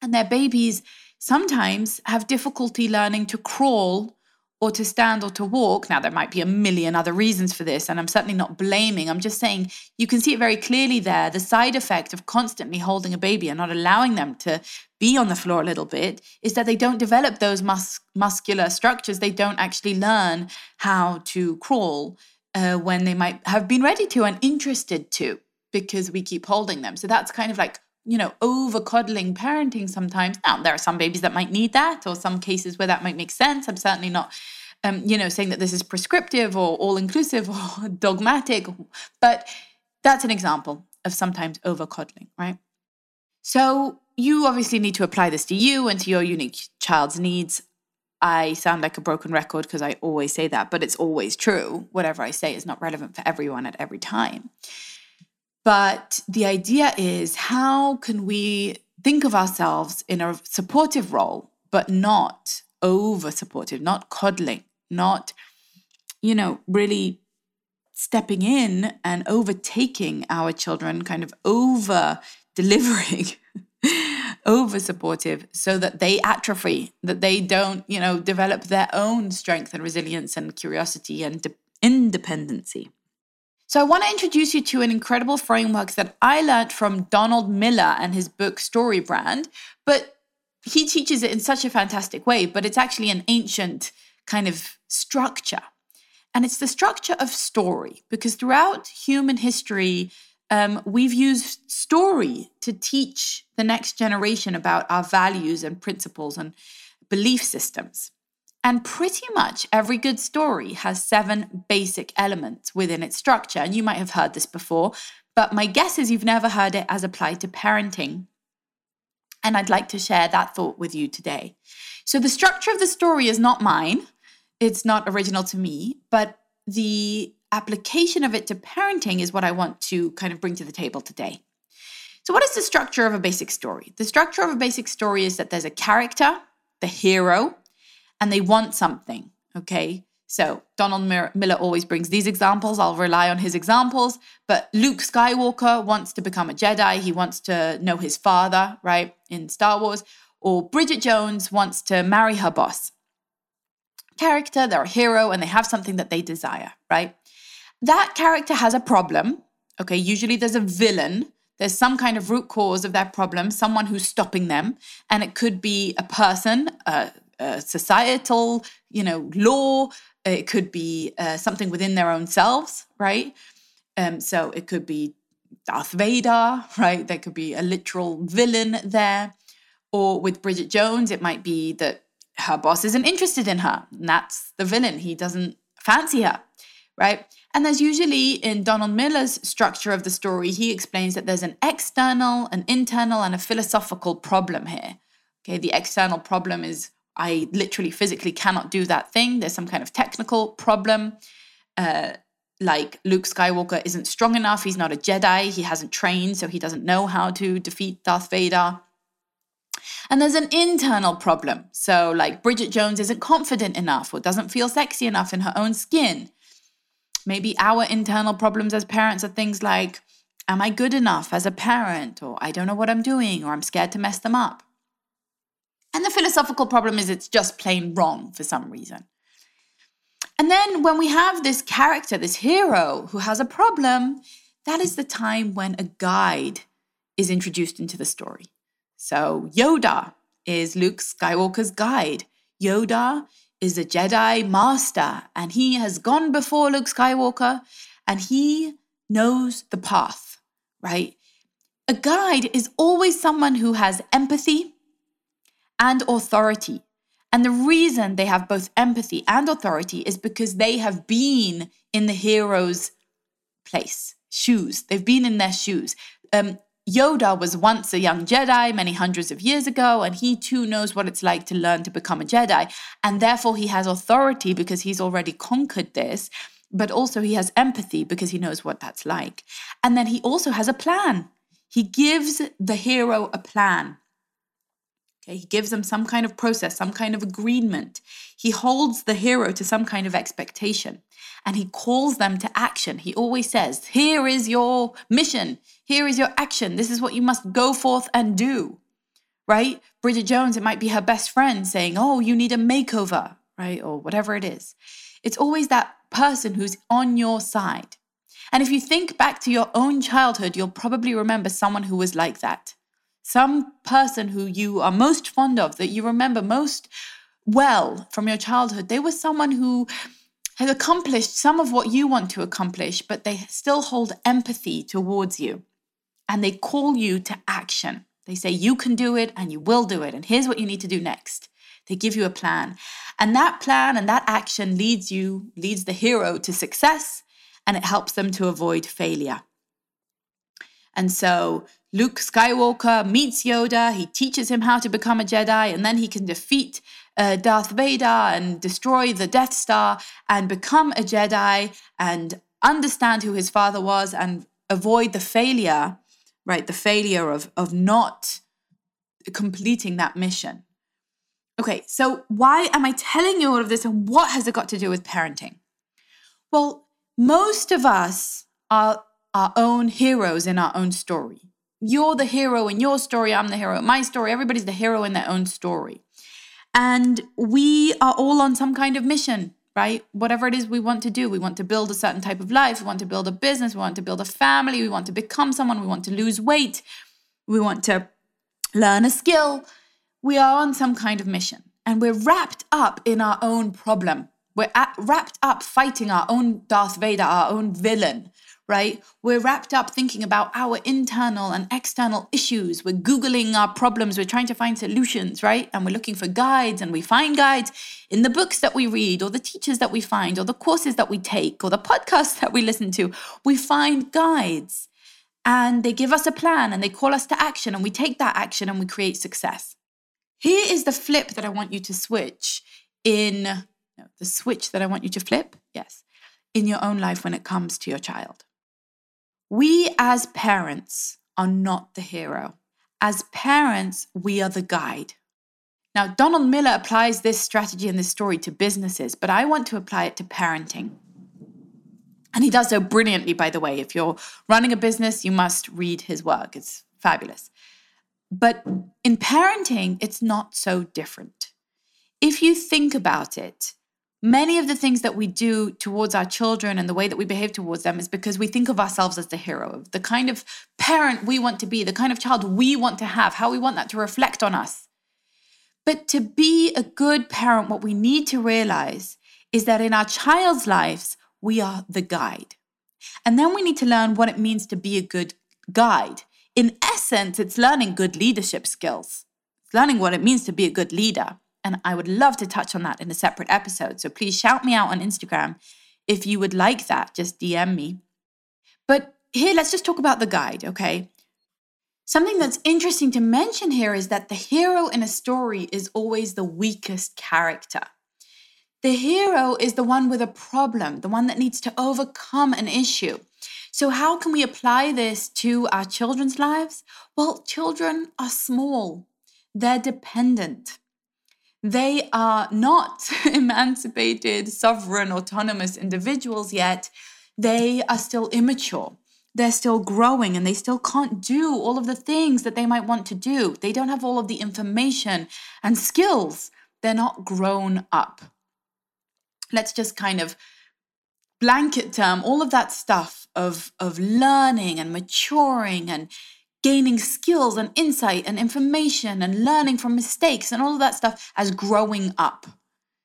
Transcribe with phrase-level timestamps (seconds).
[0.00, 0.82] And their babies
[1.18, 4.16] sometimes have difficulty learning to crawl
[4.62, 5.90] or to stand or to walk.
[5.90, 9.10] Now, there might be a million other reasons for this, and I'm certainly not blaming.
[9.10, 11.30] I'm just saying you can see it very clearly there.
[11.30, 14.60] The side effect of constantly holding a baby and not allowing them to
[15.00, 18.70] be on the floor a little bit is that they don't develop those mus- muscular
[18.70, 19.18] structures.
[19.18, 22.16] They don't actually learn how to crawl
[22.54, 25.40] uh, when they might have been ready to and interested to
[25.72, 26.96] because we keep holding them.
[26.96, 30.38] So that's kind of like you know, over coddling parenting sometimes.
[30.44, 33.16] Now, there are some babies that might need that, or some cases where that might
[33.16, 33.68] make sense.
[33.68, 34.32] I'm certainly not,
[34.82, 38.66] um, you know, saying that this is prescriptive or all inclusive or dogmatic,
[39.20, 39.48] but
[40.02, 42.58] that's an example of sometimes over coddling, right?
[43.42, 47.62] So you obviously need to apply this to you and to your unique child's needs.
[48.20, 51.88] I sound like a broken record because I always say that, but it's always true.
[51.90, 54.50] Whatever I say is not relevant for everyone at every time.
[55.64, 61.88] But the idea is how can we think of ourselves in a supportive role, but
[61.88, 65.32] not over supportive, not coddling, not,
[66.20, 67.20] you know, really
[67.94, 72.18] stepping in and overtaking our children, kind of over
[72.56, 73.26] delivering,
[74.46, 79.72] over supportive, so that they atrophy, that they don't, you know, develop their own strength
[79.72, 82.90] and resilience and curiosity and de- independency.
[83.72, 87.48] So, I want to introduce you to an incredible framework that I learned from Donald
[87.48, 89.48] Miller and his book Story Brand.
[89.86, 90.18] But
[90.62, 93.90] he teaches it in such a fantastic way, but it's actually an ancient
[94.26, 95.62] kind of structure.
[96.34, 100.10] And it's the structure of story, because throughout human history,
[100.50, 106.52] um, we've used story to teach the next generation about our values and principles and
[107.08, 108.10] belief systems.
[108.64, 113.58] And pretty much every good story has seven basic elements within its structure.
[113.58, 114.92] And you might have heard this before,
[115.34, 118.26] but my guess is you've never heard it as applied to parenting.
[119.42, 121.56] And I'd like to share that thought with you today.
[122.04, 124.06] So, the structure of the story is not mine,
[124.60, 129.50] it's not original to me, but the application of it to parenting is what I
[129.50, 131.42] want to kind of bring to the table today.
[132.24, 133.92] So, what is the structure of a basic story?
[133.96, 136.38] The structure of a basic story is that there's a character,
[136.80, 137.56] the hero,
[138.22, 139.32] and they want something.
[139.56, 140.04] Okay.
[140.28, 141.02] So Donald
[141.34, 142.78] Miller always brings these examples.
[142.78, 144.20] I'll rely on his examples.
[144.46, 147.00] But Luke Skywalker wants to become a Jedi.
[147.00, 150.04] He wants to know his father, right, in Star Wars.
[150.40, 152.92] Or Bridget Jones wants to marry her boss.
[154.16, 157.16] Character, they're a hero and they have something that they desire, right?
[157.82, 159.42] That character has a problem.
[159.80, 161.32] Okay, usually there's a villain.
[161.58, 164.76] There's some kind of root cause of that problem, someone who's stopping them.
[165.10, 167.10] And it could be a person, a
[167.60, 169.88] societal, you know, law.
[170.24, 173.34] It could be uh, something within their own selves, right?
[173.96, 175.14] Um, so it could be
[175.66, 177.06] Darth Vader, right?
[177.06, 179.34] There could be a literal villain there.
[179.92, 182.04] Or with Bridget Jones, it might be that
[182.38, 183.86] her boss isn't interested in her.
[183.92, 185.00] And that's the villain.
[185.00, 186.40] He doesn't fancy her,
[186.96, 187.26] right?
[187.54, 191.56] And there's usually in Donald Miller's structure of the story, he explains that there's an
[191.62, 194.98] external, an internal, and a philosophical problem here.
[195.44, 199.40] Okay, the external problem is I literally physically cannot do that thing.
[199.40, 201.14] There's some kind of technical problem.
[201.76, 202.12] Uh,
[202.60, 204.64] like Luke Skywalker isn't strong enough.
[204.64, 205.50] He's not a Jedi.
[205.50, 208.80] He hasn't trained, so he doesn't know how to defeat Darth Vader.
[210.08, 211.64] And there's an internal problem.
[211.72, 215.74] So, like Bridget Jones isn't confident enough or doesn't feel sexy enough in her own
[215.74, 216.30] skin.
[217.26, 220.00] Maybe our internal problems as parents are things like,
[220.48, 222.22] Am I good enough as a parent?
[222.22, 224.62] Or I don't know what I'm doing, or I'm scared to mess them up.
[225.94, 229.04] And the philosophical problem is it's just plain wrong for some reason.
[230.38, 234.22] And then when we have this character, this hero who has a problem,
[234.64, 236.60] that is the time when a guide
[237.16, 238.46] is introduced into the story.
[238.96, 240.14] So Yoda
[240.46, 242.24] is Luke Skywalker's guide.
[242.62, 243.26] Yoda
[243.60, 247.60] is a Jedi master, and he has gone before Luke Skywalker
[248.06, 248.74] and he
[249.08, 250.40] knows the path,
[250.80, 251.14] right?
[251.86, 254.71] A guide is always someone who has empathy
[255.82, 256.80] and authority.
[257.32, 262.06] And the reason they have both empathy and authority is because they have been in
[262.06, 262.92] the hero's
[263.68, 264.84] place, shoes.
[264.84, 265.96] They've been in their shoes.
[266.32, 266.58] Um,
[266.88, 270.94] Yoda was once a young Jedi many hundreds of years ago, and he too knows
[270.94, 272.72] what it's like to learn to become a Jedi.
[273.02, 276.28] And therefore, he has authority because he's already conquered this,
[276.70, 279.44] but also he has empathy because he knows what that's like.
[279.82, 281.28] And then he also has a plan.
[281.68, 283.96] He gives the hero a plan.
[285.22, 288.00] Okay, he gives them some kind of process, some kind of agreement.
[288.36, 291.02] He holds the hero to some kind of expectation
[291.46, 292.98] and he calls them to action.
[292.98, 295.58] He always says, Here is your mission.
[295.84, 296.76] Here is your action.
[296.76, 298.78] This is what you must go forth and do.
[299.46, 299.80] Right?
[300.00, 303.82] Bridget Jones, it might be her best friend saying, Oh, you need a makeover, right?
[303.82, 304.74] Or whatever it is.
[305.22, 307.96] It's always that person who's on your side.
[308.52, 312.14] And if you think back to your own childhood, you'll probably remember someone who was
[312.14, 312.74] like that
[313.22, 316.88] some person who you are most fond of, that you remember most
[317.46, 319.86] well from your childhood, they were someone who
[320.56, 325.40] has accomplished some of what you want to accomplish, but they still hold empathy towards
[325.40, 325.62] you.
[326.28, 328.04] And they call you to action.
[328.26, 330.14] They say, You can do it and you will do it.
[330.14, 331.48] And here's what you need to do next.
[331.88, 332.76] They give you a plan.
[333.18, 337.22] And that plan and that action leads you, leads the hero to success,
[337.66, 339.42] and it helps them to avoid failure.
[340.94, 345.84] And so Luke Skywalker meets Yoda, he teaches him how to become a Jedi, and
[345.84, 346.80] then he can defeat
[347.16, 353.32] uh, Darth Vader and destroy the Death Star and become a Jedi and understand who
[353.32, 355.98] his father was and avoid the failure,
[356.46, 356.66] right?
[356.66, 358.40] The failure of, of not
[359.32, 360.64] completing that mission.
[361.60, 364.68] Okay, so why am I telling you all of this and what has it got
[364.70, 365.56] to do with parenting?
[366.50, 371.40] Well, most of us are our own heroes in our own story.
[371.80, 375.04] You're the hero in your story, I'm the hero in my story, everybody's the hero
[375.04, 376.02] in their own story.
[376.74, 380.04] And we are all on some kind of mission, right?
[380.12, 382.50] Whatever it is we want to do, we want to build a certain type of
[382.50, 385.06] life, we want to build a business, we want to build a family, we want
[385.06, 386.82] to become someone, we want to lose weight,
[387.46, 388.08] we want to
[388.74, 389.64] learn a skill.
[390.22, 394.28] We are on some kind of mission and we're wrapped up in our own problem.
[394.54, 398.30] We're at, wrapped up fighting our own Darth Vader, our own villain,
[398.68, 399.02] right?
[399.22, 402.84] We're wrapped up thinking about our internal and external issues.
[402.84, 404.16] We're Googling our problems.
[404.16, 405.68] We're trying to find solutions, right?
[405.72, 407.72] And we're looking for guides and we find guides
[408.08, 410.96] in the books that we read or the teachers that we find or the courses
[410.96, 413.12] that we take or the podcasts that we listen to.
[413.44, 414.88] We find guides
[415.44, 418.18] and they give us a plan and they call us to action and we take
[418.18, 419.76] that action and we create success.
[420.38, 422.62] Here is the flip that I want you to switch
[423.04, 423.42] in
[423.98, 425.56] no, the switch that I want you to flip.
[425.74, 426.04] Yes.
[426.54, 428.44] In your own life when it comes to your child.
[429.52, 432.54] We as parents are not the hero.
[433.02, 435.12] As parents, we are the guide.
[435.94, 439.76] Now, Donald Miller applies this strategy and this story to businesses, but I want to
[439.76, 440.92] apply it to parenting.
[442.32, 443.78] And he does so brilliantly, by the way.
[443.78, 444.16] If you're
[444.48, 446.56] running a business, you must read his work.
[446.56, 447.50] It's fabulous.
[448.30, 448.64] But
[449.04, 451.50] in parenting, it's not so different.
[452.22, 453.74] If you think about it,
[454.22, 457.24] many of the things that we do towards our children and the way that we
[457.24, 460.44] behave towards them is because we think of ourselves as the hero, the kind of
[460.78, 463.58] parent we want to be, the kind of child we want to have, how we
[463.58, 464.88] want that to reflect on us.
[465.84, 469.18] But to be a good parent, what we need to realize
[469.50, 472.54] is that in our child's lives, we are the guide.
[473.26, 475.34] And then we need to learn what it means to be a good
[475.72, 476.22] guide.
[476.54, 479.24] In essence, it's learning good leadership skills,
[479.64, 481.38] it's learning what it means to be a good leader.
[481.64, 484.00] And I would love to touch on that in a separate episode.
[484.00, 485.56] So please shout me out on Instagram
[486.08, 487.98] If you would like that, just DM me.
[488.88, 491.08] But here, let's just talk about the guide, okay?
[492.04, 496.34] Something that's interesting to mention here is that the hero in a story is always
[496.34, 497.82] the weakest character.
[498.82, 502.66] The hero is the one with a problem, the one that needs to overcome an
[502.66, 503.18] issue.
[503.70, 506.82] So, how can we apply this to our children's lives?
[507.16, 509.06] Well, children are small,
[509.54, 510.78] they're dependent.
[511.62, 516.90] They are not emancipated, sovereign, autonomous individuals yet.
[517.38, 518.96] They are still immature.
[519.34, 522.84] They're still growing and they still can't do all of the things that they might
[522.84, 523.54] want to do.
[523.60, 525.28] They don't have all of the information
[525.62, 526.50] and skills.
[526.82, 528.20] They're not grown up.
[529.52, 530.36] Let's just kind of
[531.40, 536.08] blanket term all of that stuff of, of learning and maturing and
[536.62, 541.32] gaining skills and insight and information and learning from mistakes and all of that stuff
[541.36, 542.46] as growing up.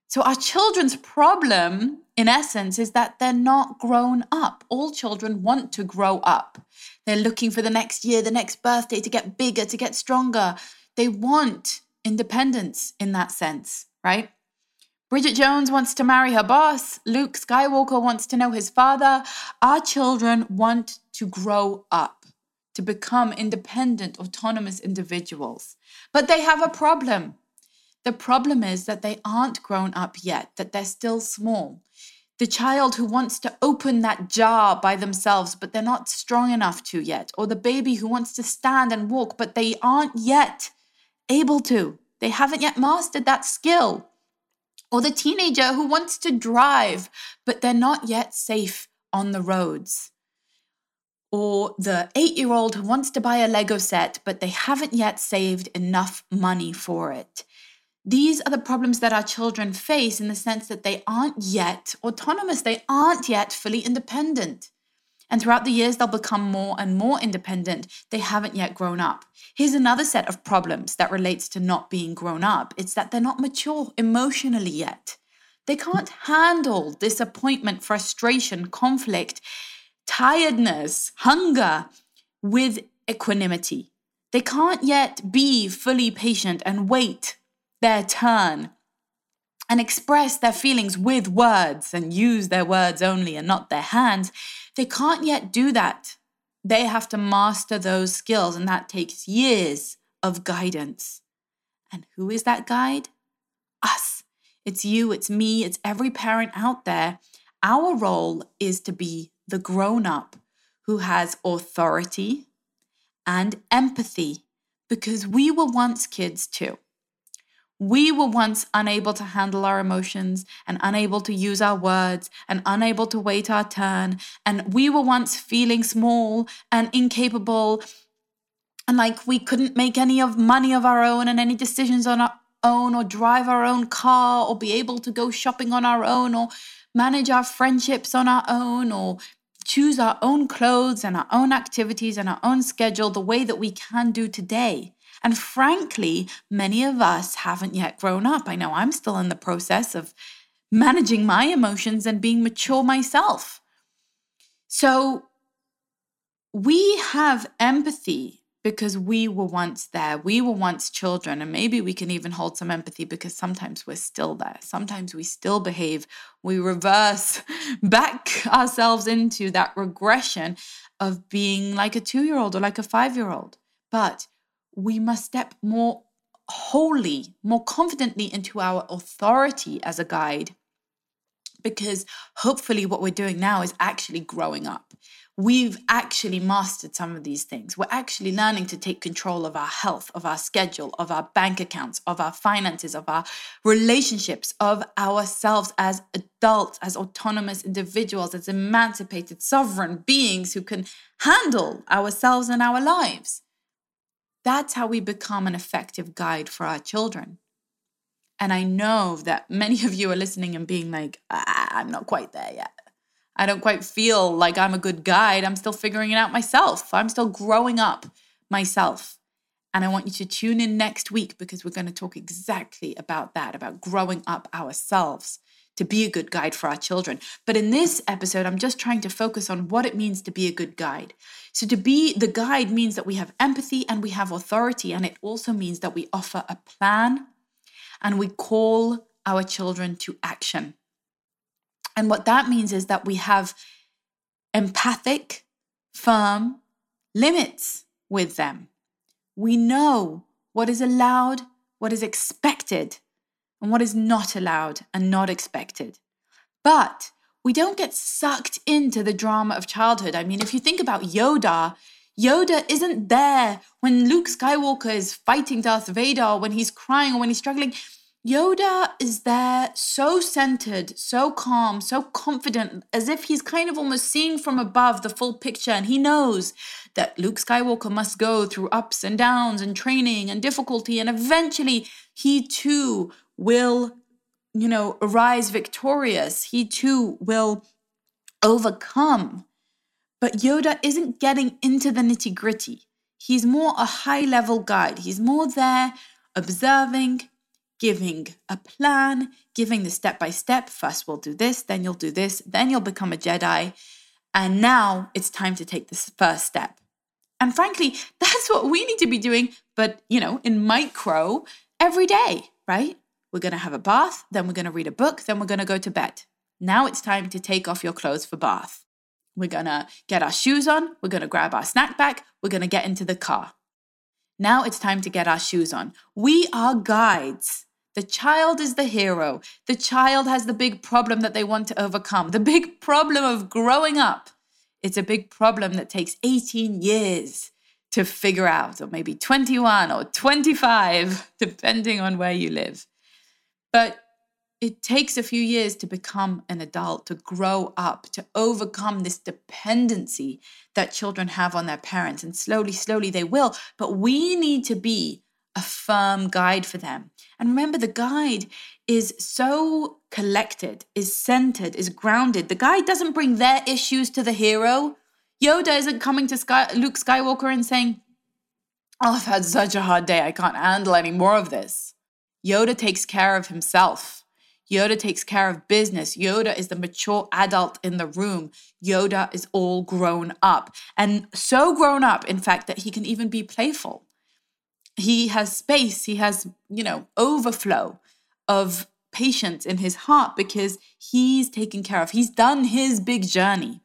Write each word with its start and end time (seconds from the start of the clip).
So, 0.10 0.22
our 0.22 0.36
children's 0.36 0.96
problem, 0.96 2.04
in 2.16 2.30
essence, 2.30 2.80
is 2.80 2.92
that 2.92 3.20
they're 3.20 3.34
not 3.34 3.78
grown 3.80 4.24
up. 4.32 4.64
All 4.70 4.92
children 4.92 5.44
want 5.44 5.74
to 5.74 5.84
grow 5.84 6.20
up. 6.20 6.62
They're 7.06 7.18
looking 7.18 7.52
for 7.52 7.62
the 7.62 7.70
next 7.70 8.06
year, 8.06 8.22
the 8.22 8.32
next 8.32 8.64
birthday 8.64 9.02
to 9.02 9.10
get 9.10 9.38
bigger, 9.38 9.66
to 9.66 9.78
get 9.78 9.96
stronger. 9.96 10.56
They 10.96 11.10
want 11.10 11.82
independence 12.06 12.94
in 13.00 13.12
that 13.12 13.32
sense, 13.32 13.88
right? 14.02 14.30
Bridget 15.10 15.36
Jones 15.36 15.72
wants 15.72 15.94
to 15.96 16.04
marry 16.04 16.34
her 16.34 16.44
boss. 16.44 17.00
Luke 17.06 17.34
Skywalker 17.34 18.02
wants 18.02 18.26
to 18.28 18.38
know 18.38 18.52
his 18.52 18.70
father. 18.70 19.24
Our 19.62 19.82
children 19.82 20.46
want 20.50 21.00
to 21.14 21.28
grow 21.28 21.86
up 21.92 22.26
to 22.77 22.84
become 22.84 23.34
independent, 23.34 24.19
autonomous 24.19 24.79
individuals. 24.79 25.77
But 26.13 26.27
they 26.27 26.41
have 26.41 26.62
a 26.62 26.69
problem. 26.69 27.34
The 28.05 28.12
problem 28.12 28.63
is 28.63 28.86
that 28.86 29.01
they 29.01 29.19
aren't 29.25 29.63
grown 29.63 29.96
up 29.96 30.17
yet, 30.22 30.51
that 30.57 30.74
they're 30.74 30.86
still 30.86 31.19
small. 31.19 31.81
The 32.38 32.46
child 32.46 32.93
who 32.93 33.05
wants 33.05 33.39
to 33.39 33.57
open 33.63 34.01
that 34.01 34.29
jar 34.29 34.79
by 34.79 34.96
themselves, 34.96 35.55
but 35.55 35.74
they're 35.74 35.81
not 35.81 36.07
strong 36.07 36.51
enough 36.51 36.84
to 36.91 37.01
yet, 37.01 37.31
or 37.36 37.48
the 37.48 37.55
baby 37.55 37.96
who 37.96 38.07
wants 38.07 38.31
to 38.34 38.43
stand 38.43 38.91
and 38.91 39.10
walk, 39.10 39.39
but 39.39 39.55
they 39.55 39.74
aren't 39.81 40.12
yet 40.15 40.69
able 41.29 41.60
to. 41.62 41.98
They 42.19 42.29
haven't 42.29 42.62
yet 42.62 42.77
mastered 42.77 43.25
that 43.25 43.43
skill. 43.43 44.07
Or 44.91 45.01
the 45.01 45.10
teenager 45.10 45.74
who 45.74 45.88
wants 45.88 46.19
to 46.19 46.31
drive, 46.31 47.10
but 47.43 47.62
they're 47.62 47.74
not 47.74 48.07
yet 48.07 48.36
safe 48.36 48.88
on 49.12 49.31
the 49.31 49.41
roads 49.41 50.12
or 51.31 51.75
the 51.77 52.10
eight 52.15 52.38
year 52.38 52.51
old 52.51 52.75
who 52.75 52.84
wants 52.84 53.10
to 53.12 53.22
buy 53.22 53.38
a 53.38 53.48
Lego 53.48 53.77
set, 53.77 54.19
but 54.25 54.39
they 54.39 54.50
haven't 54.50 54.93
yet 54.93 55.19
saved 55.19 55.67
enough 55.75 56.24
money 56.31 56.72
for 56.72 57.12
it. 57.12 57.43
These 58.05 58.39
are 58.41 58.51
the 58.51 58.57
problems 58.57 59.01
that 59.01 59.12
our 59.12 59.24
children 59.24 59.74
face 59.74 60.22
in 60.22 60.29
the 60.29 60.36
sense 60.36 60.67
that 60.69 60.84
they 60.84 61.03
aren't 61.05 61.43
yet 61.43 61.93
autonomous, 62.03 62.62
they 62.62 62.84
aren't 62.88 63.27
yet 63.27 63.51
fully 63.51 63.79
independent. 63.79 64.69
And 65.29 65.41
throughout 65.41 65.65
the 65.65 65.72
years, 65.72 65.98
they'll 65.98 66.07
become 66.07 66.41
more 66.41 66.75
and 66.79 66.98
more 66.98 67.19
independent. 67.19 67.88
They 68.12 68.19
haven't 68.19 68.55
yet 68.55 68.74
grown 68.74 69.01
up. 69.01 69.25
Here's 69.55 69.74
another 69.74 70.05
set 70.05 70.29
of 70.29 70.46
problems 70.46 70.96
that 70.96 71.12
relates 71.12 71.50
to 71.50 71.60
not 71.60 71.89
being 71.89 72.13
grown 72.13 72.46
up 72.46 72.74
it's 72.77 72.93
that 72.93 73.12
they're 73.12 73.19
not 73.19 73.39
mature 73.41 73.91
emotionally 73.97 74.69
yet. 74.69 75.17
They 75.65 75.75
can't 75.75 76.08
handle 76.08 76.93
disappointment, 76.93 77.84
frustration, 77.84 78.67
conflict 78.67 79.41
tiredness, 80.08 81.12
hunger 81.17 81.86
with 82.41 82.80
equanimity. 83.10 83.91
They 84.32 84.41
can't 84.41 84.84
yet 84.84 85.32
be 85.32 85.67
fully 85.67 86.12
patient 86.12 86.63
and 86.65 86.89
wait 86.89 87.38
their 87.82 88.04
turn 88.04 88.72
and 89.70 89.80
express 89.82 90.38
their 90.38 90.54
feelings 90.54 90.98
with 90.98 91.28
words 91.28 91.93
and 91.93 92.13
use 92.13 92.50
their 92.50 92.65
words 92.65 93.02
only 93.02 93.36
and 93.36 93.48
not 93.48 93.70
their 93.70 93.82
hands. 93.82 94.32
They 94.76 94.86
can't 94.86 95.26
yet 95.26 95.52
do 95.52 95.72
that. 95.74 96.15
They 96.63 96.86
have 96.86 97.08
to 97.10 97.17
master 97.17 97.78
those 97.80 98.13
skills, 98.13 98.56
and 98.56 98.67
that 98.67 98.89
takes 98.89 99.28
years 99.28 99.98
of 100.22 100.43
guidance. 100.43 101.22
And 101.91 102.06
who 102.15 102.30
is 102.30 102.43
that 102.43 102.67
guide? 102.67 103.10
Us. 103.82 104.24
It's 104.65 104.84
you, 104.84 105.13
it's 105.13 105.30
me, 105.30 105.63
it's 105.63 105.80
every 105.84 106.12
parent 106.12 106.52
out 106.56 106.84
there. 106.84 107.20
Our 107.63 107.96
role 107.96 108.43
is 108.60 108.82
to 108.82 108.91
be 108.91 109.32
the 109.47 109.60
grown 109.60 110.05
up 110.05 110.36
who 110.86 110.97
has 110.99 111.38
authority 111.43 112.47
and 113.25 113.62
empathy 113.71 114.43
because 114.89 115.27
we 115.27 115.51
were 115.51 115.65
once 115.65 116.07
kids 116.07 116.47
too. 116.47 116.77
We 117.79 118.12
were 118.12 118.27
once 118.27 118.65
unable 118.73 119.13
to 119.13 119.23
handle 119.23 119.63
our 119.63 119.79
emotions 119.79 120.45
and 120.65 120.79
unable 120.81 121.21
to 121.21 121.33
use 121.33 121.62
our 121.62 121.75
words 121.75 122.29
and 122.47 122.63
unable 122.65 123.05
to 123.07 123.19
wait 123.19 123.51
our 123.51 123.67
turn. 123.67 124.19
And 124.45 124.73
we 124.73 124.89
were 124.89 125.01
once 125.01 125.38
feeling 125.38 125.83
small 125.83 126.47
and 126.71 126.89
incapable 126.91 127.83
and 128.88 128.97
like 128.97 129.27
we 129.27 129.38
couldn't 129.38 129.75
make 129.75 129.97
any 129.97 130.21
of 130.21 130.38
money 130.38 130.73
of 130.73 130.86
our 130.86 131.03
own 131.03 131.27
and 131.27 131.39
any 131.39 131.55
decisions 131.55 132.07
on 132.07 132.21
our 132.21 132.33
own 132.63 132.95
or 132.95 133.03
drive 133.03 133.47
our 133.47 133.65
own 133.65 133.86
car 133.88 134.47
or 134.47 134.57
be 134.57 134.71
able 134.73 134.97
to 134.99 135.12
go 135.12 135.29
shopping 135.29 135.73
on 135.73 135.86
our 135.86 136.03
own 136.03 136.33
or 136.33 136.47
manage 136.95 137.29
our 137.29 137.43
friendships 137.43 138.15
on 138.15 138.27
our 138.27 138.43
own 138.47 138.91
or 138.91 139.17
choose 139.67 139.99
our 139.99 140.17
own 140.21 140.47
clothes 140.47 141.03
and 141.03 141.17
our 141.17 141.27
own 141.32 141.51
activities 141.51 142.17
and 142.17 142.30
our 142.30 142.39
own 142.41 142.63
schedule 142.63 143.10
the 143.10 143.19
way 143.19 143.43
that 143.43 143.60
we 143.60 143.69
can 143.69 144.12
do 144.12 144.27
today. 144.27 144.93
And 145.21 145.38
frankly, 145.38 146.30
many 146.49 146.84
of 146.86 147.01
us 147.01 147.36
haven't 147.36 147.75
yet 147.75 147.99
grown 147.99 148.25
up. 148.25 148.47
I 148.47 148.56
know 148.56 148.73
I'm 148.73 148.93
still 148.93 149.17
in 149.17 149.30
the 149.30 149.36
process 149.36 149.93
of 149.93 150.13
managing 150.71 151.25
my 151.25 151.45
emotions 151.45 152.06
and 152.06 152.21
being 152.21 152.41
mature 152.41 152.84
myself. 152.84 153.62
So 154.67 155.23
we 156.53 156.97
have 156.97 157.51
empathy 157.60 158.43
because 158.63 158.98
we 158.98 159.28
were 159.28 159.46
once 159.46 159.88
there. 159.88 160.17
We 160.17 160.41
were 160.41 160.52
once 160.52 160.89
children, 160.89 161.41
and 161.41 161.52
maybe 161.52 161.80
we 161.82 161.93
can 161.93 162.12
even 162.12 162.32
hold 162.32 162.58
some 162.58 162.72
empathy 162.72 163.06
because 163.06 163.36
sometimes 163.36 163.88
we're 163.88 163.96
still 163.96 164.36
there. 164.36 164.58
Sometimes 164.62 165.15
we 165.15 165.24
still 165.24 165.60
behave. 165.60 166.08
We 166.43 166.60
reverse 166.60 167.41
back 167.84 168.46
ourselves 168.48 169.08
into 169.08 169.52
that 169.52 169.74
regression 169.76 170.58
of 171.00 171.30
being 171.30 171.76
like 171.76 171.96
a 171.96 172.02
two 172.02 172.24
year 172.24 172.38
old 172.38 172.56
or 172.56 172.60
like 172.60 172.78
a 172.78 172.84
five 172.84 173.15
year 173.15 173.30
old. 173.30 173.58
But 173.91 174.28
we 174.76 175.00
must 175.00 175.26
step 175.26 175.54
more 175.62 176.04
wholly, 176.50 177.36
more 177.43 177.63
confidently 177.63 178.32
into 178.34 178.60
our 178.60 178.86
authority 178.89 179.82
as 179.84 180.00
a 180.00 180.06
guide 180.06 180.56
because 181.69 182.06
hopefully 182.38 182.86
what 182.86 183.01
we're 183.01 183.12
doing 183.12 183.39
now 183.39 183.62
is 183.62 183.73
actually 183.80 184.19
growing 184.19 184.67
up 184.67 184.93
we've 185.38 185.77
actually 185.88 186.39
mastered 186.39 186.95
some 186.95 187.15
of 187.15 187.23
these 187.23 187.43
things. 187.43 187.77
We're 187.77 187.86
actually 187.91 188.36
learning 188.36 188.65
to 188.67 188.77
take 188.77 189.01
control 189.01 189.45
of 189.45 189.56
our 189.56 189.67
health, 189.67 190.10
of 190.15 190.25
our 190.25 190.38
schedule, 190.38 190.95
of 190.97 191.12
our 191.12 191.30
bank 191.36 191.60
accounts, 191.60 192.01
of 192.08 192.19
our 192.19 192.34
finances, 192.34 192.95
of 192.95 193.08
our 193.08 193.23
relationships, 193.63 194.56
of 194.60 194.84
ourselves 194.97 195.73
as 195.77 196.01
adults, 196.15 196.80
as 196.82 196.97
autonomous 196.97 197.63
individuals, 197.63 198.34
as 198.34 198.47
emancipated, 198.47 199.43
sovereign 199.43 200.03
beings 200.08 200.53
who 200.53 200.62
can 200.62 200.86
handle 201.19 201.84
ourselves 201.89 202.49
and 202.49 202.63
our 202.63 202.82
lives. 202.82 203.43
That's 204.43 204.73
how 204.73 204.88
we 204.88 204.99
become 205.01 205.45
an 205.45 205.53
effective 205.53 206.15
guide 206.15 206.49
for 206.49 206.65
our 206.65 206.80
children. 206.80 207.38
And 208.39 208.54
I 208.54 208.63
know 208.63 209.17
that 209.23 209.50
many 209.50 209.84
of 209.86 209.93
you 209.93 210.12
are 210.12 210.15
listening 210.15 210.56
and 210.56 210.67
being 210.67 210.91
like, 210.91 211.21
ah, 211.30 211.67
I'm 211.71 211.89
not 211.89 212.08
quite 212.08 212.34
there 212.34 212.52
yet. 212.54 212.71
I 213.36 213.45
don't 213.45 213.62
quite 213.62 213.84
feel 213.84 214.36
like 214.36 214.58
I'm 214.58 214.73
a 214.73 214.80
good 214.80 215.04
guide. 215.04 215.43
I'm 215.43 215.56
still 215.56 215.73
figuring 215.73 216.12
it 216.12 216.15
out 216.15 216.32
myself. 216.32 216.93
I'm 216.93 217.10
still 217.10 217.30
growing 217.30 217.80
up 217.80 218.06
myself. 218.50 219.17
And 219.73 219.86
I 219.86 219.89
want 219.89 220.08
you 220.08 220.12
to 220.13 220.26
tune 220.26 220.60
in 220.60 220.78
next 220.78 221.12
week 221.12 221.38
because 221.38 221.63
we're 221.63 221.71
going 221.71 221.88
to 221.88 221.93
talk 221.93 222.17
exactly 222.17 222.95
about 222.95 223.36
that, 223.36 223.54
about 223.54 223.80
growing 223.80 224.23
up 224.26 224.47
ourselves 224.54 225.39
to 225.76 225.86
be 225.86 226.04
a 226.04 226.10
good 226.10 226.32
guide 226.32 226.56
for 226.56 226.67
our 226.67 226.76
children. 226.76 227.19
But 227.45 227.56
in 227.56 227.69
this 227.69 228.02
episode, 228.08 228.47
I'm 228.47 228.58
just 228.58 228.80
trying 228.80 229.02
to 229.02 229.10
focus 229.10 229.50
on 229.50 229.67
what 229.67 229.86
it 229.86 229.95
means 229.95 230.23
to 230.23 230.32
be 230.32 230.47
a 230.47 230.52
good 230.52 230.76
guide. 230.76 231.13
So, 231.54 231.67
to 231.67 231.78
be 231.78 232.13
the 232.13 232.28
guide 232.28 232.71
means 232.71 232.95
that 232.95 233.06
we 233.06 233.15
have 233.15 233.34
empathy 233.39 233.88
and 233.88 234.02
we 234.02 234.10
have 234.10 234.32
authority. 234.32 234.93
And 234.93 235.06
it 235.06 235.17
also 235.21 235.54
means 235.54 235.80
that 235.80 235.93
we 235.93 236.10
offer 236.12 236.43
a 236.50 236.56
plan 236.56 237.28
and 238.01 238.19
we 238.19 238.27
call 238.27 239.07
our 239.25 239.43
children 239.43 239.95
to 239.97 240.17
action. 240.23 240.73
And 241.95 242.10
what 242.10 242.25
that 242.25 242.47
means 242.47 242.71
is 242.71 242.86
that 242.86 243.05
we 243.05 243.15
have 243.15 243.53
empathic, 244.53 245.45
firm 245.93 246.62
limits 247.13 247.86
with 248.10 248.36
them. 248.36 248.69
We 249.36 249.57
know 249.57 250.25
what 250.53 250.69
is 250.69 250.81
allowed, 250.81 251.41
what 251.79 251.91
is 251.91 252.03
expected, 252.03 252.97
and 253.62 253.71
what 253.71 253.81
is 253.81 253.95
not 253.95 254.36
allowed 254.36 254.81
and 254.93 255.10
not 255.10 255.29
expected. 255.29 255.99
But 256.63 257.12
we 257.43 257.53
don't 257.53 257.77
get 257.77 257.93
sucked 257.93 258.60
into 258.65 259.03
the 259.03 259.13
drama 259.13 259.55
of 259.55 259.67
childhood. 259.67 260.15
I 260.15 260.23
mean, 260.23 260.41
if 260.41 260.53
you 260.53 260.60
think 260.60 260.79
about 260.79 261.03
Yoda, 261.03 261.75
Yoda 262.19 262.65
isn't 262.69 263.10
there 263.10 263.62
when 263.82 264.10
Luke 264.10 264.27
Skywalker 264.27 264.93
is 264.93 265.13
fighting 265.13 265.62
Darth 265.62 265.88
Vader, 265.88 266.38
when 266.38 266.51
he's 266.51 266.71
crying 266.71 267.13
or 267.13 267.19
when 267.19 267.30
he's 267.30 267.38
struggling. 267.38 267.73
Yoda 268.27 268.89
is 268.99 269.21
there 269.21 269.69
so 269.75 270.19
centered, 270.19 270.97
so 270.97 271.32
calm, 271.32 271.80
so 271.80 272.01
confident, 272.01 272.84
as 272.91 273.08
if 273.08 273.25
he's 273.25 273.41
kind 273.41 273.69
of 273.69 273.77
almost 273.77 274.12
seeing 274.12 274.38
from 274.38 274.58
above 274.60 275.01
the 275.01 275.10
full 275.10 275.36
picture. 275.36 275.71
And 275.71 275.86
he 275.86 275.97
knows 275.97 276.53
that 276.95 277.17
Luke 277.19 277.39
Skywalker 277.39 277.91
must 277.91 278.17
go 278.17 278.45
through 278.45 278.69
ups 278.69 279.03
and 279.03 279.17
downs 279.17 279.62
and 279.62 279.75
training 279.75 280.30
and 280.30 280.41
difficulty. 280.41 280.99
And 280.99 281.08
eventually 281.08 281.88
he 282.13 282.45
too 282.45 283.13
will, 283.38 283.95
you 284.53 284.67
know, 284.67 284.97
arise 285.01 285.51
victorious. 285.51 286.45
He 286.45 286.65
too 286.65 287.17
will 287.21 287.63
overcome. 288.43 289.45
But 290.19 290.38
Yoda 290.38 290.80
isn't 290.84 291.19
getting 291.19 291.58
into 291.62 291.91
the 291.91 292.01
nitty 292.01 292.34
gritty. 292.34 292.84
He's 293.17 293.45
more 293.45 293.73
a 293.77 293.86
high 293.86 294.21
level 294.21 294.60
guide. 294.60 294.99
He's 294.99 295.19
more 295.19 295.47
there 295.47 295.93
observing, 296.36 297.30
giving 297.80 298.27
a 298.47 298.58
plan, 298.58 299.32
giving 299.56 299.84
the 299.84 299.89
step 299.89 300.19
by 300.19 300.30
step. 300.30 300.69
First, 300.69 301.08
we'll 301.08 301.17
do 301.17 301.34
this, 301.34 301.63
then 301.63 301.84
you'll 301.84 301.93
do 301.93 302.12
this, 302.12 302.41
then 302.45 302.69
you'll 302.69 302.80
become 302.80 303.12
a 303.12 303.17
Jedi. 303.17 303.73
And 304.34 304.62
now 304.62 305.10
it's 305.13 305.30
time 305.30 305.56
to 305.56 305.65
take 305.65 305.88
this 305.88 306.12
first 306.17 306.45
step. 306.45 306.80
And 307.39 307.56
frankly, 307.56 307.95
that's 308.19 308.49
what 308.49 308.69
we 308.69 308.86
need 308.86 308.99
to 308.99 309.08
be 309.08 309.17
doing, 309.17 309.49
but 309.75 310.01
you 310.10 310.19
know, 310.19 310.39
in 310.43 310.63
micro 310.63 311.45
every 311.80 312.06
day, 312.06 312.49
right? 312.67 312.97
We're 313.34 313.39
going 313.39 313.51
to 313.51 313.58
have 313.58 313.73
a 313.73 313.80
bath, 313.80 314.25
then 314.32 314.47
we're 314.47 314.53
going 314.53 314.65
to 314.65 314.71
read 314.71 314.88
a 314.88 314.91
book, 314.91 315.23
then 315.23 315.39
we're 315.39 315.45
going 315.45 315.60
to 315.60 315.65
go 315.65 315.77
to 315.77 315.91
bed. 315.91 316.23
Now 316.60 316.88
it's 316.88 317.01
time 317.01 317.30
to 317.30 317.39
take 317.39 317.67
off 317.67 317.84
your 317.84 317.93
clothes 317.93 318.25
for 318.25 318.38
bath. 318.38 318.86
We're 319.38 319.47
going 319.47 319.65
to 319.65 319.88
get 320.08 320.23
our 320.23 320.32
shoes 320.32 320.67
on, 320.67 320.95
we're 321.02 321.10
going 321.10 321.21
to 321.21 321.28
grab 321.28 321.54
our 321.54 321.63
snack 321.63 321.97
bag, 321.97 322.23
we're 322.41 322.50
going 322.50 322.62
to 322.62 322.67
get 322.67 322.86
into 322.86 323.06
the 323.06 323.15
car. 323.15 323.54
Now 324.39 324.63
it's 324.63 324.80
time 324.80 325.00
to 325.02 325.10
get 325.10 325.28
our 325.28 325.39
shoes 325.39 325.71
on. 325.71 325.93
We 326.15 326.47
are 326.52 326.76
guides. 326.76 327.65
The 327.95 328.04
child 328.04 328.60
is 328.60 328.76
the 328.76 328.84
hero. 328.84 329.41
The 329.67 329.76
child 329.76 330.28
has 330.28 330.45
the 330.45 330.54
big 330.54 330.84
problem 330.84 331.21
that 331.21 331.34
they 331.34 331.43
want 331.43 331.67
to 331.69 331.82
overcome, 331.82 332.30
the 332.30 332.39
big 332.39 332.82
problem 332.82 333.23
of 333.23 333.50
growing 333.50 333.97
up. 333.97 334.30
It's 334.84 334.97
a 334.97 335.04
big 335.04 335.30
problem 335.30 335.73
that 335.73 335.89
takes 335.89 336.17
18 336.23 336.82
years 336.82 337.52
to 337.91 338.06
figure 338.06 338.47
out, 338.47 338.82
or 338.82 338.88
maybe 338.88 339.15
21 339.15 339.91
or 339.91 340.04
25, 340.04 341.32
depending 341.39 342.00
on 342.00 342.17
where 342.17 342.32
you 342.32 342.50
live. 342.50 342.86
But 343.73 343.97
it 344.60 344.82
takes 344.82 345.17
a 345.17 345.24
few 345.24 345.41
years 345.41 345.76
to 345.76 345.88
become 345.88 346.43
an 346.50 346.62
adult, 346.62 347.06
to 347.08 347.15
grow 347.15 347.74
up, 347.78 348.10
to 348.12 348.26
overcome 348.34 349.02
this 349.02 349.17
dependency 349.20 350.39
that 350.74 350.91
children 350.91 351.30
have 351.30 351.56
on 351.56 351.67
their 351.67 351.78
parents. 351.78 352.24
And 352.24 352.36
slowly, 352.36 352.72
slowly 352.72 353.10
they 353.12 353.24
will. 353.24 353.56
But 353.78 353.98
we 353.98 354.36
need 354.36 354.65
to 354.65 354.76
be 354.76 355.22
a 355.56 355.62
firm 355.62 356.28
guide 356.28 356.65
for 356.65 356.80
them. 356.80 357.12
And 357.39 357.50
remember, 357.50 357.78
the 357.78 357.88
guide 357.88 358.48
is 358.88 359.13
so 359.20 360.00
collected, 360.10 360.86
is 360.96 361.15
centered, 361.15 361.76
is 361.76 361.89
grounded. 361.89 362.50
The 362.50 362.56
guide 362.56 362.86
doesn't 362.86 363.13
bring 363.13 363.36
their 363.36 363.62
issues 363.67 364.10
to 364.12 364.24
the 364.24 364.32
hero. 364.32 364.98
Yoda 365.43 365.78
isn't 365.78 366.00
coming 366.00 366.26
to 366.28 366.38
Sky- 366.38 366.74
Luke 366.74 366.96
Skywalker 366.96 367.52
and 367.52 367.65
saying, 367.65 368.02
Oh, 369.04 369.13
I've 369.13 369.26
had 369.26 369.46
such 369.46 369.76
a 369.76 369.82
hard 369.82 370.08
day. 370.08 370.22
I 370.22 370.32
can't 370.32 370.56
handle 370.56 370.96
any 370.96 371.12
more 371.12 371.36
of 371.36 371.52
this. 371.52 371.93
Yoda 372.46 372.76
takes 372.76 373.06
care 373.06 373.36
of 373.36 373.48
himself. 373.48 374.26
Yoda 374.71 374.97
takes 374.97 375.23
care 375.23 375.49
of 375.49 375.67
business. 375.67 376.17
Yoda 376.17 376.58
is 376.58 376.67
the 376.67 376.75
mature 376.75 377.27
adult 377.32 377.80
in 377.84 377.97
the 377.97 378.08
room. 378.08 378.51
Yoda 378.84 379.34
is 379.34 379.47
all 379.51 379.82
grown 379.82 380.34
up 380.41 380.75
and 380.97 381.27
so 381.34 381.75
grown 381.75 382.03
up, 382.03 382.25
in 382.25 382.39
fact, 382.39 382.67
that 382.67 382.80
he 382.80 382.91
can 382.91 383.06
even 383.06 383.30
be 383.30 383.43
playful 383.43 384.08
he 384.97 385.27
has 385.27 385.56
space, 385.56 386.06
he 386.06 386.15
has, 386.15 386.47
you 386.69 386.84
know, 386.84 387.08
overflow 387.15 387.99
of 388.47 388.88
patience 389.12 389.65
in 389.65 389.77
his 389.77 389.95
heart 389.95 390.36
because 390.36 390.80
he's 390.97 391.49
taken 391.49 391.84
care 391.84 392.01
of. 392.01 392.12
He's 392.12 392.30
done 392.30 392.65
his 392.65 392.99
big 392.99 393.27
journey. 393.27 393.82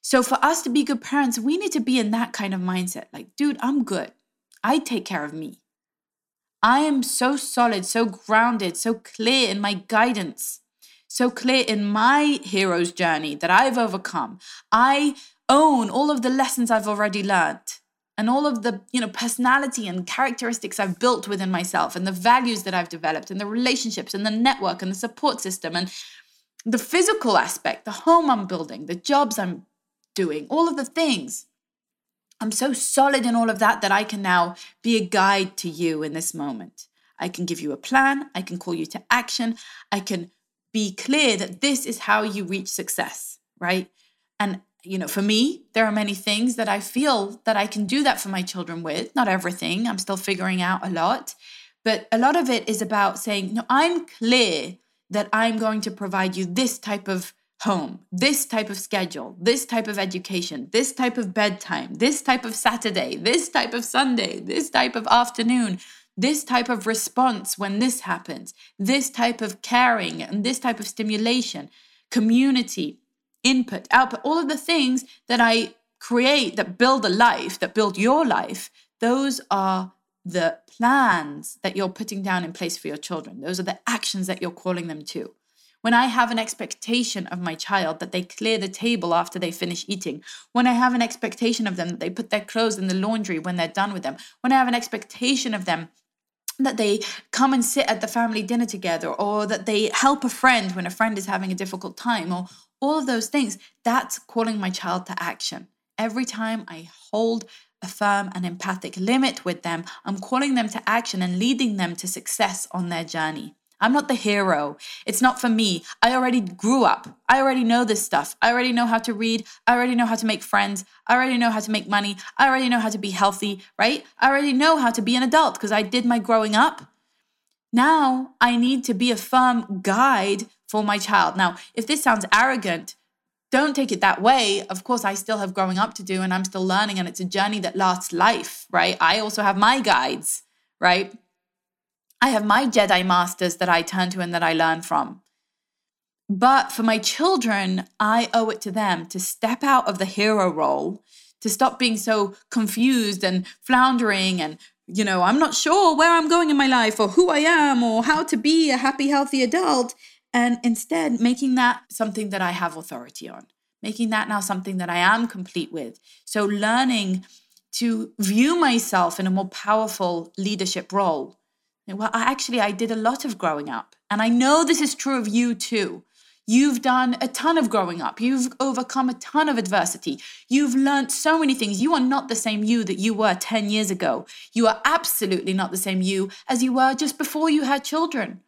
So 0.00 0.22
for 0.22 0.38
us 0.42 0.62
to 0.62 0.70
be 0.70 0.84
good 0.84 1.00
parents, 1.00 1.38
we 1.38 1.56
need 1.56 1.72
to 1.72 1.80
be 1.80 1.98
in 1.98 2.10
that 2.10 2.32
kind 2.32 2.54
of 2.54 2.60
mindset. 2.60 3.06
Like, 3.12 3.36
dude, 3.36 3.58
I'm 3.60 3.84
good. 3.84 4.12
I 4.62 4.78
take 4.78 5.04
care 5.04 5.24
of 5.24 5.32
me. 5.32 5.60
I 6.64 6.78
am 6.78 7.02
so 7.02 7.36
solid, 7.36 7.84
so 7.84 8.06
grounded, 8.06 8.78
so 8.78 8.94
clear 8.94 9.50
in 9.50 9.60
my 9.60 9.74
guidance, 9.74 10.60
so 11.06 11.30
clear 11.30 11.62
in 11.68 11.84
my 11.84 12.40
hero's 12.42 12.90
journey 12.90 13.34
that 13.34 13.50
I've 13.50 13.76
overcome. 13.76 14.38
I 14.72 15.14
own 15.46 15.90
all 15.90 16.10
of 16.10 16.22
the 16.22 16.30
lessons 16.30 16.70
I've 16.70 16.88
already 16.88 17.22
learned 17.22 17.80
and 18.16 18.30
all 18.30 18.46
of 18.46 18.62
the 18.62 18.80
you 18.92 19.00
know 19.02 19.08
personality 19.08 19.86
and 19.86 20.06
characteristics 20.06 20.78
i've 20.78 21.00
built 21.00 21.26
within 21.26 21.50
myself 21.50 21.96
and 21.96 22.06
the 22.06 22.12
values 22.12 22.62
that 22.62 22.72
i've 22.72 22.88
developed 22.88 23.28
and 23.28 23.40
the 23.40 23.46
relationships 23.46 24.14
and 24.14 24.24
the 24.24 24.30
network 24.30 24.82
and 24.82 24.90
the 24.90 24.96
support 24.96 25.40
system 25.40 25.74
and 25.74 25.92
the 26.64 26.78
physical 26.78 27.36
aspect 27.36 27.84
the 27.84 27.90
home 27.90 28.30
i'm 28.30 28.46
building 28.46 28.86
the 28.86 28.94
jobs 28.94 29.36
i'm 29.36 29.66
doing 30.14 30.46
all 30.48 30.68
of 30.68 30.76
the 30.76 30.84
things 30.84 31.46
i'm 32.40 32.52
so 32.52 32.72
solid 32.72 33.24
in 33.24 33.34
all 33.34 33.50
of 33.50 33.58
that 33.58 33.80
that 33.80 33.92
i 33.92 34.04
can 34.04 34.22
now 34.22 34.54
be 34.82 34.96
a 34.96 35.04
guide 35.04 35.56
to 35.56 35.68
you 35.68 36.02
in 36.02 36.12
this 36.12 36.34
moment. 36.34 36.88
I 37.16 37.28
can 37.28 37.44
give 37.44 37.60
you 37.60 37.70
a 37.70 37.76
plan. 37.76 38.28
I 38.34 38.42
can 38.42 38.58
call 38.58 38.74
you 38.74 38.86
to 38.86 39.02
action. 39.08 39.56
I 39.92 40.00
can 40.00 40.32
be 40.72 40.92
clear 40.92 41.36
that 41.36 41.60
this 41.60 41.86
is 41.86 42.00
how 42.00 42.22
you 42.22 42.44
reach 42.44 42.68
success 42.68 43.38
right? 43.64 43.90
And 44.38 44.60
you 44.82 44.98
know, 44.98 45.08
for 45.08 45.22
me, 45.22 45.64
there 45.72 45.86
are 45.86 45.92
many 45.92 46.14
things 46.14 46.56
that 46.56 46.68
I 46.68 46.78
feel 46.80 47.40
that 47.44 47.56
I 47.56 47.66
can 47.66 47.86
do 47.86 48.02
that 48.02 48.20
for 48.20 48.28
my 48.28 48.42
children 48.42 48.82
with. 48.82 49.14
Not 49.14 49.28
everything, 49.28 49.86
I'm 49.86 49.98
still 49.98 50.18
figuring 50.18 50.60
out 50.60 50.86
a 50.86 50.90
lot. 50.90 51.34
But 51.84 52.06
a 52.12 52.18
lot 52.18 52.36
of 52.36 52.50
it 52.50 52.68
is 52.68 52.82
about 52.82 53.18
saying, 53.18 53.54
no, 53.54 53.62
I'm 53.70 54.06
clear 54.06 54.76
that 55.08 55.28
I'm 55.32 55.56
going 55.58 55.80
to 55.82 55.90
provide 55.90 56.36
you 56.36 56.44
this 56.44 56.78
type 56.78 57.08
of 57.08 57.32
home, 57.64 58.00
this 58.12 58.46
type 58.46 58.70
of 58.70 58.78
schedule, 58.78 59.36
this 59.40 59.66
type 59.66 59.88
of 59.88 59.98
education, 59.98 60.68
this 60.72 60.92
type 60.92 61.18
of 61.18 61.34
bedtime, 61.34 61.94
this 61.94 62.22
type 62.22 62.44
of 62.44 62.54
Saturday, 62.54 63.16
this 63.16 63.48
type 63.48 63.74
of 63.74 63.84
Sunday, 63.84 64.38
this 64.40 64.70
type 64.70 64.94
of 64.94 65.06
afternoon, 65.08 65.78
this 66.16 66.44
type 66.44 66.68
of 66.68 66.86
response 66.86 67.58
when 67.58 67.78
this 67.78 68.00
happens, 68.00 68.54
this 68.78 69.10
type 69.10 69.40
of 69.40 69.62
caring 69.62 70.22
and 70.22 70.44
this 70.44 70.58
type 70.58 70.78
of 70.78 70.86
stimulation, 70.86 71.70
community 72.10 72.98
input, 73.42 73.88
output, 73.90 74.20
all 74.24 74.38
of 74.38 74.48
the 74.48 74.56
things 74.56 75.04
that 75.26 75.40
I 75.40 75.74
create 75.98 76.56
that 76.56 76.78
build 76.78 77.04
a 77.04 77.08
life, 77.08 77.58
that 77.60 77.74
build 77.74 77.96
your 77.98 78.26
life, 78.26 78.70
those 79.00 79.40
are 79.50 79.92
the 80.24 80.58
plans 80.66 81.58
that 81.62 81.76
you're 81.76 81.88
putting 81.88 82.22
down 82.22 82.44
in 82.44 82.52
place 82.52 82.76
for 82.78 82.88
your 82.88 82.96
children. 82.96 83.40
Those 83.40 83.58
are 83.58 83.64
the 83.64 83.80
actions 83.86 84.26
that 84.26 84.40
you're 84.40 84.50
calling 84.50 84.86
them 84.86 85.02
to. 85.06 85.34
When 85.84 85.92
I 85.92 86.06
have 86.06 86.30
an 86.30 86.38
expectation 86.38 87.26
of 87.26 87.42
my 87.42 87.54
child 87.54 88.00
that 88.00 88.10
they 88.10 88.22
clear 88.22 88.56
the 88.56 88.70
table 88.70 89.14
after 89.14 89.38
they 89.38 89.50
finish 89.50 89.84
eating, 89.86 90.24
when 90.52 90.66
I 90.66 90.72
have 90.72 90.94
an 90.94 91.02
expectation 91.02 91.66
of 91.66 91.76
them 91.76 91.88
that 91.90 92.00
they 92.00 92.08
put 92.08 92.30
their 92.30 92.40
clothes 92.40 92.78
in 92.78 92.88
the 92.88 92.94
laundry 92.94 93.38
when 93.38 93.56
they're 93.56 93.68
done 93.68 93.92
with 93.92 94.02
them, 94.02 94.16
when 94.40 94.50
I 94.50 94.56
have 94.56 94.66
an 94.66 94.74
expectation 94.74 95.52
of 95.52 95.66
them 95.66 95.90
that 96.58 96.78
they 96.78 97.00
come 97.32 97.52
and 97.52 97.62
sit 97.62 97.86
at 97.86 98.00
the 98.00 98.08
family 98.08 98.42
dinner 98.42 98.64
together 98.64 99.08
or 99.08 99.44
that 99.46 99.66
they 99.66 99.90
help 99.92 100.24
a 100.24 100.30
friend 100.30 100.72
when 100.72 100.86
a 100.86 100.90
friend 100.90 101.18
is 101.18 101.26
having 101.26 101.52
a 101.52 101.54
difficult 101.54 101.98
time 101.98 102.32
or 102.32 102.46
all 102.80 102.98
of 102.98 103.06
those 103.06 103.28
things, 103.28 103.58
that's 103.84 104.18
calling 104.18 104.58
my 104.58 104.70
child 104.70 105.04
to 105.04 105.22
action. 105.22 105.68
Every 105.98 106.24
time 106.24 106.64
I 106.66 106.88
hold 107.12 107.44
a 107.82 107.88
firm 107.88 108.30
and 108.34 108.46
empathic 108.46 108.96
limit 108.96 109.44
with 109.44 109.60
them, 109.60 109.84
I'm 110.06 110.18
calling 110.18 110.54
them 110.54 110.70
to 110.70 110.88
action 110.88 111.20
and 111.20 111.38
leading 111.38 111.76
them 111.76 111.94
to 111.96 112.08
success 112.08 112.66
on 112.70 112.88
their 112.88 113.04
journey. 113.04 113.56
I'm 113.84 113.92
not 113.92 114.08
the 114.08 114.14
hero. 114.14 114.78
It's 115.04 115.20
not 115.20 115.38
for 115.42 115.50
me. 115.50 115.84
I 116.00 116.14
already 116.14 116.40
grew 116.40 116.84
up. 116.84 117.18
I 117.28 117.38
already 117.42 117.64
know 117.64 117.84
this 117.84 118.02
stuff. 118.02 118.34
I 118.40 118.50
already 118.50 118.72
know 118.72 118.86
how 118.86 118.96
to 118.96 119.12
read. 119.12 119.44
I 119.66 119.74
already 119.74 119.94
know 119.94 120.06
how 120.06 120.14
to 120.14 120.24
make 120.24 120.42
friends. 120.42 120.86
I 121.06 121.14
already 121.14 121.36
know 121.36 121.50
how 121.50 121.60
to 121.60 121.70
make 121.70 121.86
money. 121.86 122.16
I 122.38 122.48
already 122.48 122.70
know 122.70 122.80
how 122.80 122.88
to 122.88 122.96
be 122.96 123.10
healthy, 123.10 123.60
right? 123.78 124.02
I 124.18 124.30
already 124.30 124.54
know 124.54 124.78
how 124.78 124.90
to 124.90 125.02
be 125.02 125.14
an 125.16 125.22
adult 125.22 125.56
because 125.56 125.70
I 125.70 125.82
did 125.82 126.06
my 126.06 126.18
growing 126.18 126.54
up. 126.54 126.94
Now 127.74 128.30
I 128.40 128.56
need 128.56 128.84
to 128.84 128.94
be 128.94 129.10
a 129.10 129.16
firm 129.16 129.80
guide 129.82 130.46
for 130.66 130.82
my 130.82 130.96
child. 130.96 131.36
Now, 131.36 131.56
if 131.74 131.86
this 131.86 132.02
sounds 132.02 132.24
arrogant, 132.32 132.96
don't 133.52 133.76
take 133.76 133.92
it 133.92 134.00
that 134.00 134.22
way. 134.22 134.66
Of 134.68 134.82
course, 134.82 135.04
I 135.04 135.12
still 135.12 135.36
have 135.38 135.52
growing 135.52 135.76
up 135.76 135.92
to 135.94 136.02
do 136.02 136.22
and 136.22 136.32
I'm 136.32 136.46
still 136.46 136.66
learning, 136.66 136.98
and 136.98 137.06
it's 137.06 137.20
a 137.20 137.26
journey 137.26 137.60
that 137.60 137.76
lasts 137.76 138.14
life, 138.14 138.66
right? 138.70 138.96
I 138.98 139.18
also 139.18 139.42
have 139.42 139.58
my 139.58 139.80
guides, 139.80 140.42
right? 140.80 141.12
I 142.24 142.28
have 142.28 142.46
my 142.46 142.64
Jedi 142.64 143.04
masters 143.04 143.56
that 143.56 143.68
I 143.68 143.82
turn 143.82 144.08
to 144.12 144.20
and 144.20 144.32
that 144.32 144.42
I 144.42 144.54
learn 144.54 144.80
from. 144.80 145.20
But 146.26 146.72
for 146.72 146.82
my 146.82 146.96
children, 146.96 147.84
I 148.00 148.30
owe 148.32 148.48
it 148.48 148.62
to 148.62 148.70
them 148.70 149.04
to 149.08 149.20
step 149.20 149.62
out 149.62 149.86
of 149.86 149.98
the 149.98 150.06
hero 150.06 150.50
role, 150.50 151.04
to 151.42 151.50
stop 151.50 151.78
being 151.78 151.98
so 151.98 152.34
confused 152.50 153.22
and 153.24 153.46
floundering 153.60 154.40
and, 154.40 154.56
you 154.86 155.04
know, 155.04 155.20
I'm 155.20 155.38
not 155.38 155.52
sure 155.54 155.94
where 155.94 156.16
I'm 156.16 156.30
going 156.30 156.48
in 156.48 156.56
my 156.56 156.66
life 156.66 156.98
or 156.98 157.08
who 157.08 157.28
I 157.28 157.40
am 157.40 157.82
or 157.82 158.04
how 158.04 158.24
to 158.24 158.38
be 158.38 158.70
a 158.70 158.78
happy, 158.78 159.08
healthy 159.08 159.42
adult. 159.42 159.94
And 160.32 160.56
instead, 160.64 161.20
making 161.20 161.56
that 161.56 161.82
something 161.90 162.30
that 162.30 162.40
I 162.40 162.52
have 162.52 162.74
authority 162.74 163.28
on, 163.28 163.48
making 163.82 164.08
that 164.10 164.30
now 164.30 164.40
something 164.40 164.78
that 164.78 164.88
I 164.88 164.96
am 164.96 165.28
complete 165.28 165.74
with. 165.74 166.00
So, 166.24 166.46
learning 166.46 167.26
to 167.72 168.12
view 168.18 168.58
myself 168.58 169.20
in 169.20 169.26
a 169.26 169.30
more 169.30 169.48
powerful 169.48 170.32
leadership 170.38 170.90
role. 170.90 171.38
Well, 171.86 172.10
I 172.12 172.22
actually 172.22 172.60
I 172.60 172.70
did 172.70 172.90
a 172.90 172.96
lot 172.96 173.24
of 173.24 173.36
growing 173.36 173.68
up, 173.68 173.94
and 174.10 174.22
I 174.22 174.28
know 174.28 174.64
this 174.64 174.80
is 174.80 174.94
true 174.94 175.18
of 175.18 175.28
you 175.28 175.54
too. 175.54 176.02
You've 176.46 176.82
done 176.82 177.16
a 177.22 177.28
ton 177.28 177.56
of 177.56 177.70
growing 177.70 178.02
up. 178.02 178.20
You've 178.20 178.52
overcome 178.60 179.08
a 179.08 179.14
ton 179.14 179.48
of 179.48 179.56
adversity. 179.56 180.18
You've 180.48 180.74
learned 180.74 181.10
so 181.10 181.38
many 181.38 181.54
things. 181.54 181.80
You 181.80 181.94
are 181.94 182.00
not 182.00 182.28
the 182.28 182.34
same 182.34 182.62
you 182.62 182.84
that 182.84 182.98
you 182.98 183.14
were 183.14 183.34
10 183.34 183.70
years 183.70 183.90
ago. 183.90 184.26
You 184.52 184.66
are 184.66 184.80
absolutely 184.84 185.54
not 185.54 185.70
the 185.70 185.78
same 185.78 186.02
you 186.02 186.28
as 186.46 186.62
you 186.62 186.74
were 186.74 186.94
just 186.94 187.16
before 187.16 187.48
you 187.48 187.62
had 187.62 187.82
children. 187.82 188.40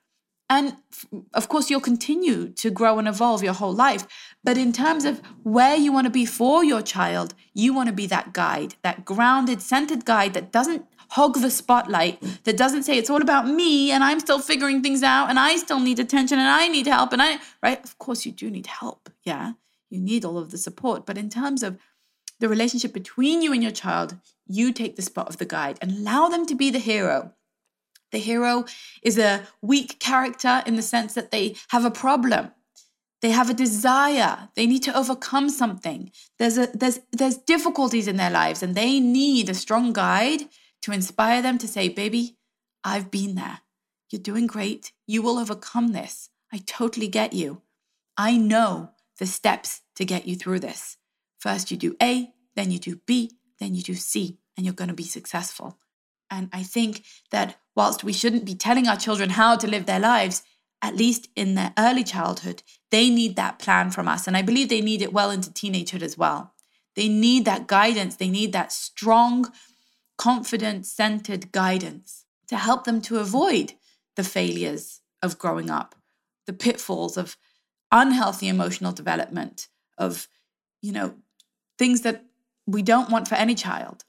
And 0.48 0.76
of 1.34 1.48
course, 1.48 1.70
you'll 1.70 1.80
continue 1.80 2.50
to 2.50 2.70
grow 2.70 2.98
and 2.98 3.08
evolve 3.08 3.42
your 3.42 3.54
whole 3.54 3.72
life. 3.72 4.06
But 4.44 4.58
in 4.58 4.72
terms 4.72 5.04
of 5.04 5.20
where 5.42 5.74
you 5.74 5.90
want 5.90 6.04
to 6.04 6.10
be 6.10 6.26
for 6.26 6.62
your 6.62 6.82
child, 6.82 7.34
you 7.54 7.72
want 7.72 7.88
to 7.88 7.94
be 7.94 8.06
that 8.08 8.32
guide, 8.32 8.74
that 8.82 9.04
grounded, 9.04 9.62
centered 9.62 10.04
guide 10.04 10.34
that 10.34 10.52
doesn't 10.52 10.84
hog 11.10 11.40
the 11.40 11.50
spotlight, 11.50 12.20
that 12.44 12.56
doesn't 12.56 12.84
say 12.84 12.98
it's 12.98 13.10
all 13.10 13.22
about 13.22 13.48
me 13.48 13.90
and 13.90 14.04
I'm 14.04 14.20
still 14.20 14.40
figuring 14.40 14.82
things 14.82 15.02
out 15.02 15.28
and 15.30 15.38
I 15.38 15.56
still 15.56 15.80
need 15.80 15.98
attention 15.98 16.38
and 16.38 16.48
I 16.48 16.68
need 16.68 16.86
help. 16.86 17.12
And 17.12 17.22
I, 17.22 17.38
right? 17.62 17.82
Of 17.82 17.98
course, 17.98 18.26
you 18.26 18.32
do 18.32 18.50
need 18.50 18.66
help. 18.66 19.10
Yeah. 19.22 19.52
You 19.90 20.00
need 20.00 20.24
all 20.24 20.38
of 20.38 20.50
the 20.50 20.58
support. 20.58 21.06
But 21.06 21.18
in 21.18 21.30
terms 21.30 21.62
of 21.62 21.78
the 22.40 22.48
relationship 22.48 22.92
between 22.92 23.42
you 23.42 23.52
and 23.52 23.62
your 23.62 23.72
child, 23.72 24.16
you 24.46 24.72
take 24.72 24.96
the 24.96 25.02
spot 25.02 25.28
of 25.28 25.38
the 25.38 25.44
guide 25.44 25.78
and 25.80 25.90
allow 25.92 26.28
them 26.28 26.46
to 26.46 26.54
be 26.54 26.70
the 26.70 26.78
hero 26.78 27.32
the 28.12 28.18
hero 28.18 28.64
is 29.02 29.18
a 29.18 29.42
weak 29.60 29.98
character 29.98 30.62
in 30.66 30.76
the 30.76 30.82
sense 30.82 31.14
that 31.14 31.30
they 31.30 31.56
have 31.68 31.84
a 31.84 31.90
problem. 31.90 32.52
They 33.22 33.30
have 33.30 33.50
a 33.50 33.54
desire. 33.54 34.48
They 34.54 34.66
need 34.66 34.82
to 34.84 34.96
overcome 34.96 35.48
something. 35.48 36.10
There's 36.38 36.58
a 36.58 36.68
there's 36.72 37.00
there's 37.12 37.38
difficulties 37.38 38.06
in 38.06 38.16
their 38.16 38.30
lives 38.30 38.62
and 38.62 38.74
they 38.74 39.00
need 39.00 39.48
a 39.48 39.54
strong 39.54 39.92
guide 39.92 40.42
to 40.82 40.92
inspire 40.92 41.42
them 41.42 41.58
to 41.58 41.68
say, 41.68 41.88
"Baby, 41.88 42.36
I've 42.84 43.10
been 43.10 43.34
there. 43.34 43.60
You're 44.10 44.22
doing 44.22 44.46
great. 44.46 44.92
You 45.06 45.22
will 45.22 45.38
overcome 45.38 45.88
this. 45.88 46.30
I 46.52 46.58
totally 46.58 47.08
get 47.08 47.32
you. 47.32 47.62
I 48.16 48.36
know 48.36 48.92
the 49.18 49.26
steps 49.26 49.82
to 49.96 50.04
get 50.04 50.26
you 50.28 50.36
through 50.36 50.60
this. 50.60 50.96
First 51.38 51.70
you 51.70 51.76
do 51.76 51.96
A, 52.00 52.32
then 52.54 52.70
you 52.70 52.78
do 52.78 53.00
B, 53.06 53.38
then 53.58 53.74
you 53.74 53.82
do 53.82 53.94
C, 53.94 54.38
and 54.56 54.64
you're 54.64 54.74
going 54.74 54.88
to 54.88 54.94
be 54.94 55.04
successful." 55.04 55.78
And 56.30 56.48
I 56.52 56.62
think 56.62 57.04
that 57.30 57.60
whilst 57.74 58.02
we 58.02 58.12
shouldn't 58.12 58.44
be 58.44 58.54
telling 58.54 58.88
our 58.88 58.96
children 58.96 59.30
how 59.30 59.56
to 59.56 59.66
live 59.66 59.86
their 59.86 60.00
lives, 60.00 60.42
at 60.82 60.96
least 60.96 61.28
in 61.36 61.54
their 61.54 61.72
early 61.78 62.04
childhood, 62.04 62.62
they 62.90 63.10
need 63.10 63.36
that 63.36 63.58
plan 63.58 63.90
from 63.90 64.08
us. 64.08 64.26
And 64.26 64.36
I 64.36 64.42
believe 64.42 64.68
they 64.68 64.80
need 64.80 65.02
it 65.02 65.12
well 65.12 65.30
into 65.30 65.50
teenagehood 65.50 66.02
as 66.02 66.18
well. 66.18 66.54
They 66.94 67.08
need 67.08 67.44
that 67.44 67.66
guidance. 67.66 68.16
They 68.16 68.28
need 68.28 68.52
that 68.52 68.72
strong, 68.72 69.52
confident, 70.18 70.86
centered 70.86 71.52
guidance 71.52 72.24
to 72.48 72.56
help 72.56 72.84
them 72.84 73.00
to 73.02 73.18
avoid 73.18 73.74
the 74.16 74.24
failures 74.24 75.00
of 75.22 75.38
growing 75.38 75.70
up, 75.70 75.94
the 76.46 76.52
pitfalls 76.52 77.16
of 77.16 77.36
unhealthy 77.92 78.48
emotional 78.48 78.92
development, 78.92 79.68
of, 79.98 80.28
you 80.82 80.92
know, 80.92 81.14
things 81.78 82.02
that 82.02 82.24
we 82.66 82.82
don't 82.82 83.10
want 83.10 83.28
for 83.28 83.34
any 83.34 83.54
child. 83.54 84.04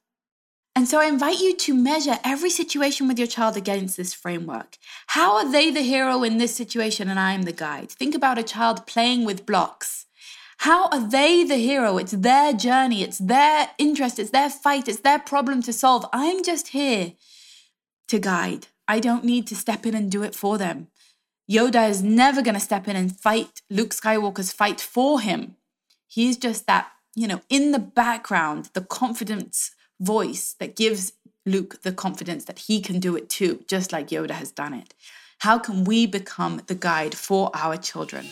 And 0.76 0.88
so 0.88 1.00
I 1.00 1.06
invite 1.06 1.40
you 1.40 1.56
to 1.56 1.74
measure 1.74 2.20
every 2.24 2.52
situation 2.52 3.08
with 3.08 3.18
your 3.18 3.28
child 3.28 3.58
against 3.58 3.98
this 3.98 4.14
framework. 4.14 4.78
How 5.08 5.38
are 5.38 5.52
they 5.52 5.72
the 5.72 5.82
hero 5.82 6.22
in 6.22 6.38
this 6.38 6.56
situation 6.56 7.10
and 7.10 7.20
I 7.20 7.32
am 7.32 7.44
the 7.44 7.52
guide? 7.52 7.90
Think 7.90 8.14
about 8.14 8.38
a 8.38 8.44
child 8.44 8.86
playing 8.86 9.26
with 9.26 9.46
blocks. 9.46 9.97
How 10.58 10.88
are 10.90 11.08
they 11.08 11.44
the 11.44 11.58
hero? 11.58 11.98
It's 11.98 12.12
their 12.12 12.52
journey, 12.52 13.04
it's 13.04 13.20
their 13.20 13.70
interest, 13.78 14.18
it's 14.20 14.32
their 14.32 14.50
fight, 14.50 14.88
it's 14.88 15.02
their 15.02 15.20
problem 15.20 15.62
to 15.64 15.74
solve. 15.74 16.06
I'm 16.12 16.44
just 16.44 16.70
here 16.70 17.14
to 18.08 18.20
guide. 18.20 18.68
I 18.88 19.00
don't 19.00 19.24
need 19.24 19.46
to 19.48 19.56
step 19.56 19.86
in 19.86 19.94
and 19.94 20.12
do 20.12 20.24
it 20.24 20.34
for 20.34 20.58
them. 20.58 20.88
Yoda 21.50 21.90
is 21.90 22.02
never 22.02 22.42
going 22.42 22.56
to 22.56 22.60
step 22.60 22.88
in 22.88 22.96
and 22.96 23.18
fight 23.18 23.62
Luke 23.70 23.92
Skywalker's 23.92 24.52
fight 24.52 24.82
for 24.82 25.22
him. 25.22 25.56
He's 26.08 26.38
just 26.38 26.66
that, 26.68 26.92
you 27.16 27.28
know, 27.28 27.42
in 27.50 27.72
the 27.72 27.80
background, 27.80 28.70
the 28.74 28.82
confidence 28.82 29.72
voice 30.00 30.56
that 30.60 30.76
gives 30.76 31.14
Luke 31.46 31.82
the 31.84 31.94
confidence 31.94 32.46
that 32.46 32.60
he 32.60 32.82
can 32.82 33.00
do 33.00 33.16
it 33.16 33.30
too, 33.30 33.64
just 33.68 33.92
like 33.92 34.10
Yoda 34.10 34.32
has 34.32 34.52
done 34.52 34.74
it? 34.74 34.94
How 35.40 35.60
can 35.60 35.84
we 35.84 36.06
become 36.06 36.62
the 36.68 36.76
guide 36.76 37.16
for 37.16 37.52
our 37.54 37.78
children? 37.78 38.28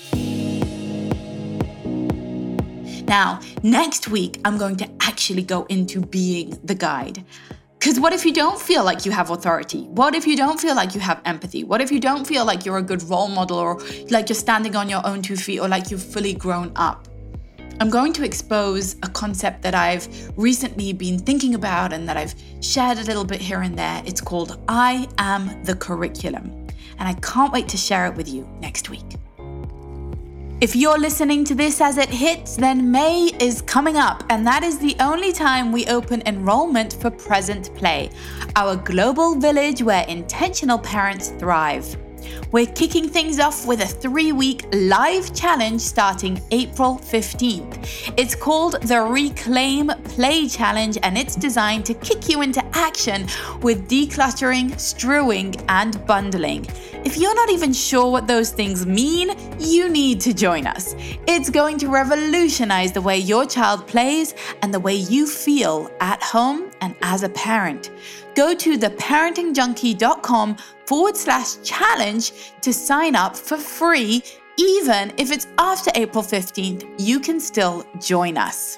Now, 3.07 3.39
next 3.61 4.07
week, 4.07 4.41
I'm 4.45 4.57
going 4.57 4.77
to 4.77 4.89
actually 5.01 5.43
go 5.43 5.65
into 5.65 6.01
being 6.01 6.59
the 6.63 6.75
guide. 6.75 7.23
Because 7.77 7.99
what 7.99 8.13
if 8.13 8.25
you 8.25 8.33
don't 8.33 8.59
feel 8.59 8.83
like 8.83 9.05
you 9.05 9.11
have 9.11 9.29
authority? 9.29 9.83
What 9.83 10.15
if 10.15 10.25
you 10.25 10.35
don't 10.35 10.59
feel 10.59 10.75
like 10.75 10.95
you 10.95 11.01
have 11.01 11.21
empathy? 11.23 11.63
What 11.63 11.81
if 11.81 11.91
you 11.91 11.99
don't 11.99 12.25
feel 12.25 12.43
like 12.43 12.65
you're 12.65 12.79
a 12.79 12.81
good 12.81 13.03
role 13.03 13.27
model 13.27 13.57
or 13.57 13.79
like 14.09 14.27
you're 14.27 14.35
standing 14.35 14.75
on 14.75 14.89
your 14.89 15.05
own 15.05 15.21
two 15.21 15.35
feet 15.35 15.59
or 15.59 15.67
like 15.67 15.91
you've 15.91 16.03
fully 16.03 16.33
grown 16.33 16.71
up? 16.75 17.07
I'm 17.79 17.91
going 17.91 18.11
to 18.13 18.23
expose 18.23 18.95
a 19.03 19.09
concept 19.09 19.61
that 19.61 19.75
I've 19.75 20.07
recently 20.35 20.93
been 20.93 21.19
thinking 21.19 21.53
about 21.53 21.93
and 21.93 22.09
that 22.09 22.17
I've 22.17 22.33
shared 22.61 22.97
a 22.97 23.03
little 23.03 23.25
bit 23.25 23.39
here 23.39 23.61
and 23.61 23.77
there. 23.77 24.01
It's 24.05 24.21
called 24.21 24.59
I 24.67 25.07
Am 25.19 25.63
the 25.63 25.75
Curriculum. 25.75 26.45
And 26.97 27.07
I 27.07 27.13
can't 27.15 27.53
wait 27.53 27.67
to 27.67 27.77
share 27.77 28.07
it 28.07 28.15
with 28.15 28.27
you 28.27 28.49
next 28.61 28.89
week. 28.89 29.17
If 30.61 30.73
you're 30.73 30.97
listening 30.97 31.43
to 31.45 31.53
this 31.53 31.81
as 31.81 31.97
it 31.97 32.07
hits, 32.07 32.55
then 32.55 32.89
May 32.89 33.25
is 33.41 33.61
coming 33.61 33.97
up, 33.97 34.23
and 34.29 34.47
that 34.47 34.63
is 34.63 34.79
the 34.79 34.95
only 35.01 35.33
time 35.33 35.73
we 35.73 35.85
open 35.87 36.23
enrollment 36.25 36.93
for 36.93 37.11
Present 37.11 37.75
Play, 37.75 38.09
our 38.55 38.77
global 38.77 39.35
village 39.35 39.83
where 39.83 40.05
intentional 40.07 40.79
parents 40.79 41.31
thrive. 41.39 41.97
We're 42.51 42.65
kicking 42.65 43.09
things 43.09 43.39
off 43.39 43.65
with 43.65 43.81
a 43.81 43.87
three 43.87 44.31
week 44.31 44.65
live 44.71 45.33
challenge 45.33 45.81
starting 45.81 46.41
April 46.51 46.97
15th. 46.97 48.13
It's 48.17 48.35
called 48.35 48.81
the 48.83 49.01
Reclaim 49.01 49.89
Play 50.05 50.47
Challenge 50.47 50.97
and 51.03 51.17
it's 51.17 51.35
designed 51.35 51.85
to 51.85 51.93
kick 51.95 52.29
you 52.29 52.41
into 52.41 52.63
action 52.75 53.27
with 53.61 53.89
decluttering, 53.89 54.79
strewing, 54.79 55.55
and 55.69 56.05
bundling. 56.05 56.65
If 57.03 57.17
you're 57.17 57.35
not 57.35 57.49
even 57.49 57.71
sure 57.71 58.11
what 58.11 58.25
those 58.25 58.51
things 58.51 58.85
mean, 58.85 59.29
you 59.59 59.89
need 59.89 60.19
to 60.21 60.33
join 60.33 60.65
us. 60.65 60.95
It's 61.27 61.49
going 61.49 61.77
to 61.79 61.87
revolutionize 61.87 62.91
the 62.91 63.01
way 63.01 63.17
your 63.17 63.45
child 63.45 63.87
plays 63.87 64.33
and 64.61 64.73
the 64.73 64.79
way 64.79 64.95
you 64.95 65.27
feel 65.27 65.91
at 65.99 66.21
home 66.23 66.71
and 66.85 66.95
as 67.01 67.23
a 67.23 67.29
parent. 67.29 67.91
Go 68.35 68.53
to 68.55 68.77
theparentingjunkie.com 68.77 70.57
forward 70.85 71.17
slash 71.17 71.57
challenge 71.63 72.31
to 72.61 72.71
sign 72.71 73.15
up 73.15 73.35
for 73.35 73.57
free. 73.57 74.23
Even 74.57 75.11
if 75.17 75.31
it's 75.31 75.47
after 75.57 75.91
April 75.95 76.23
15th, 76.23 76.85
you 76.97 77.19
can 77.19 77.39
still 77.39 77.85
join 77.99 78.37
us. 78.37 78.77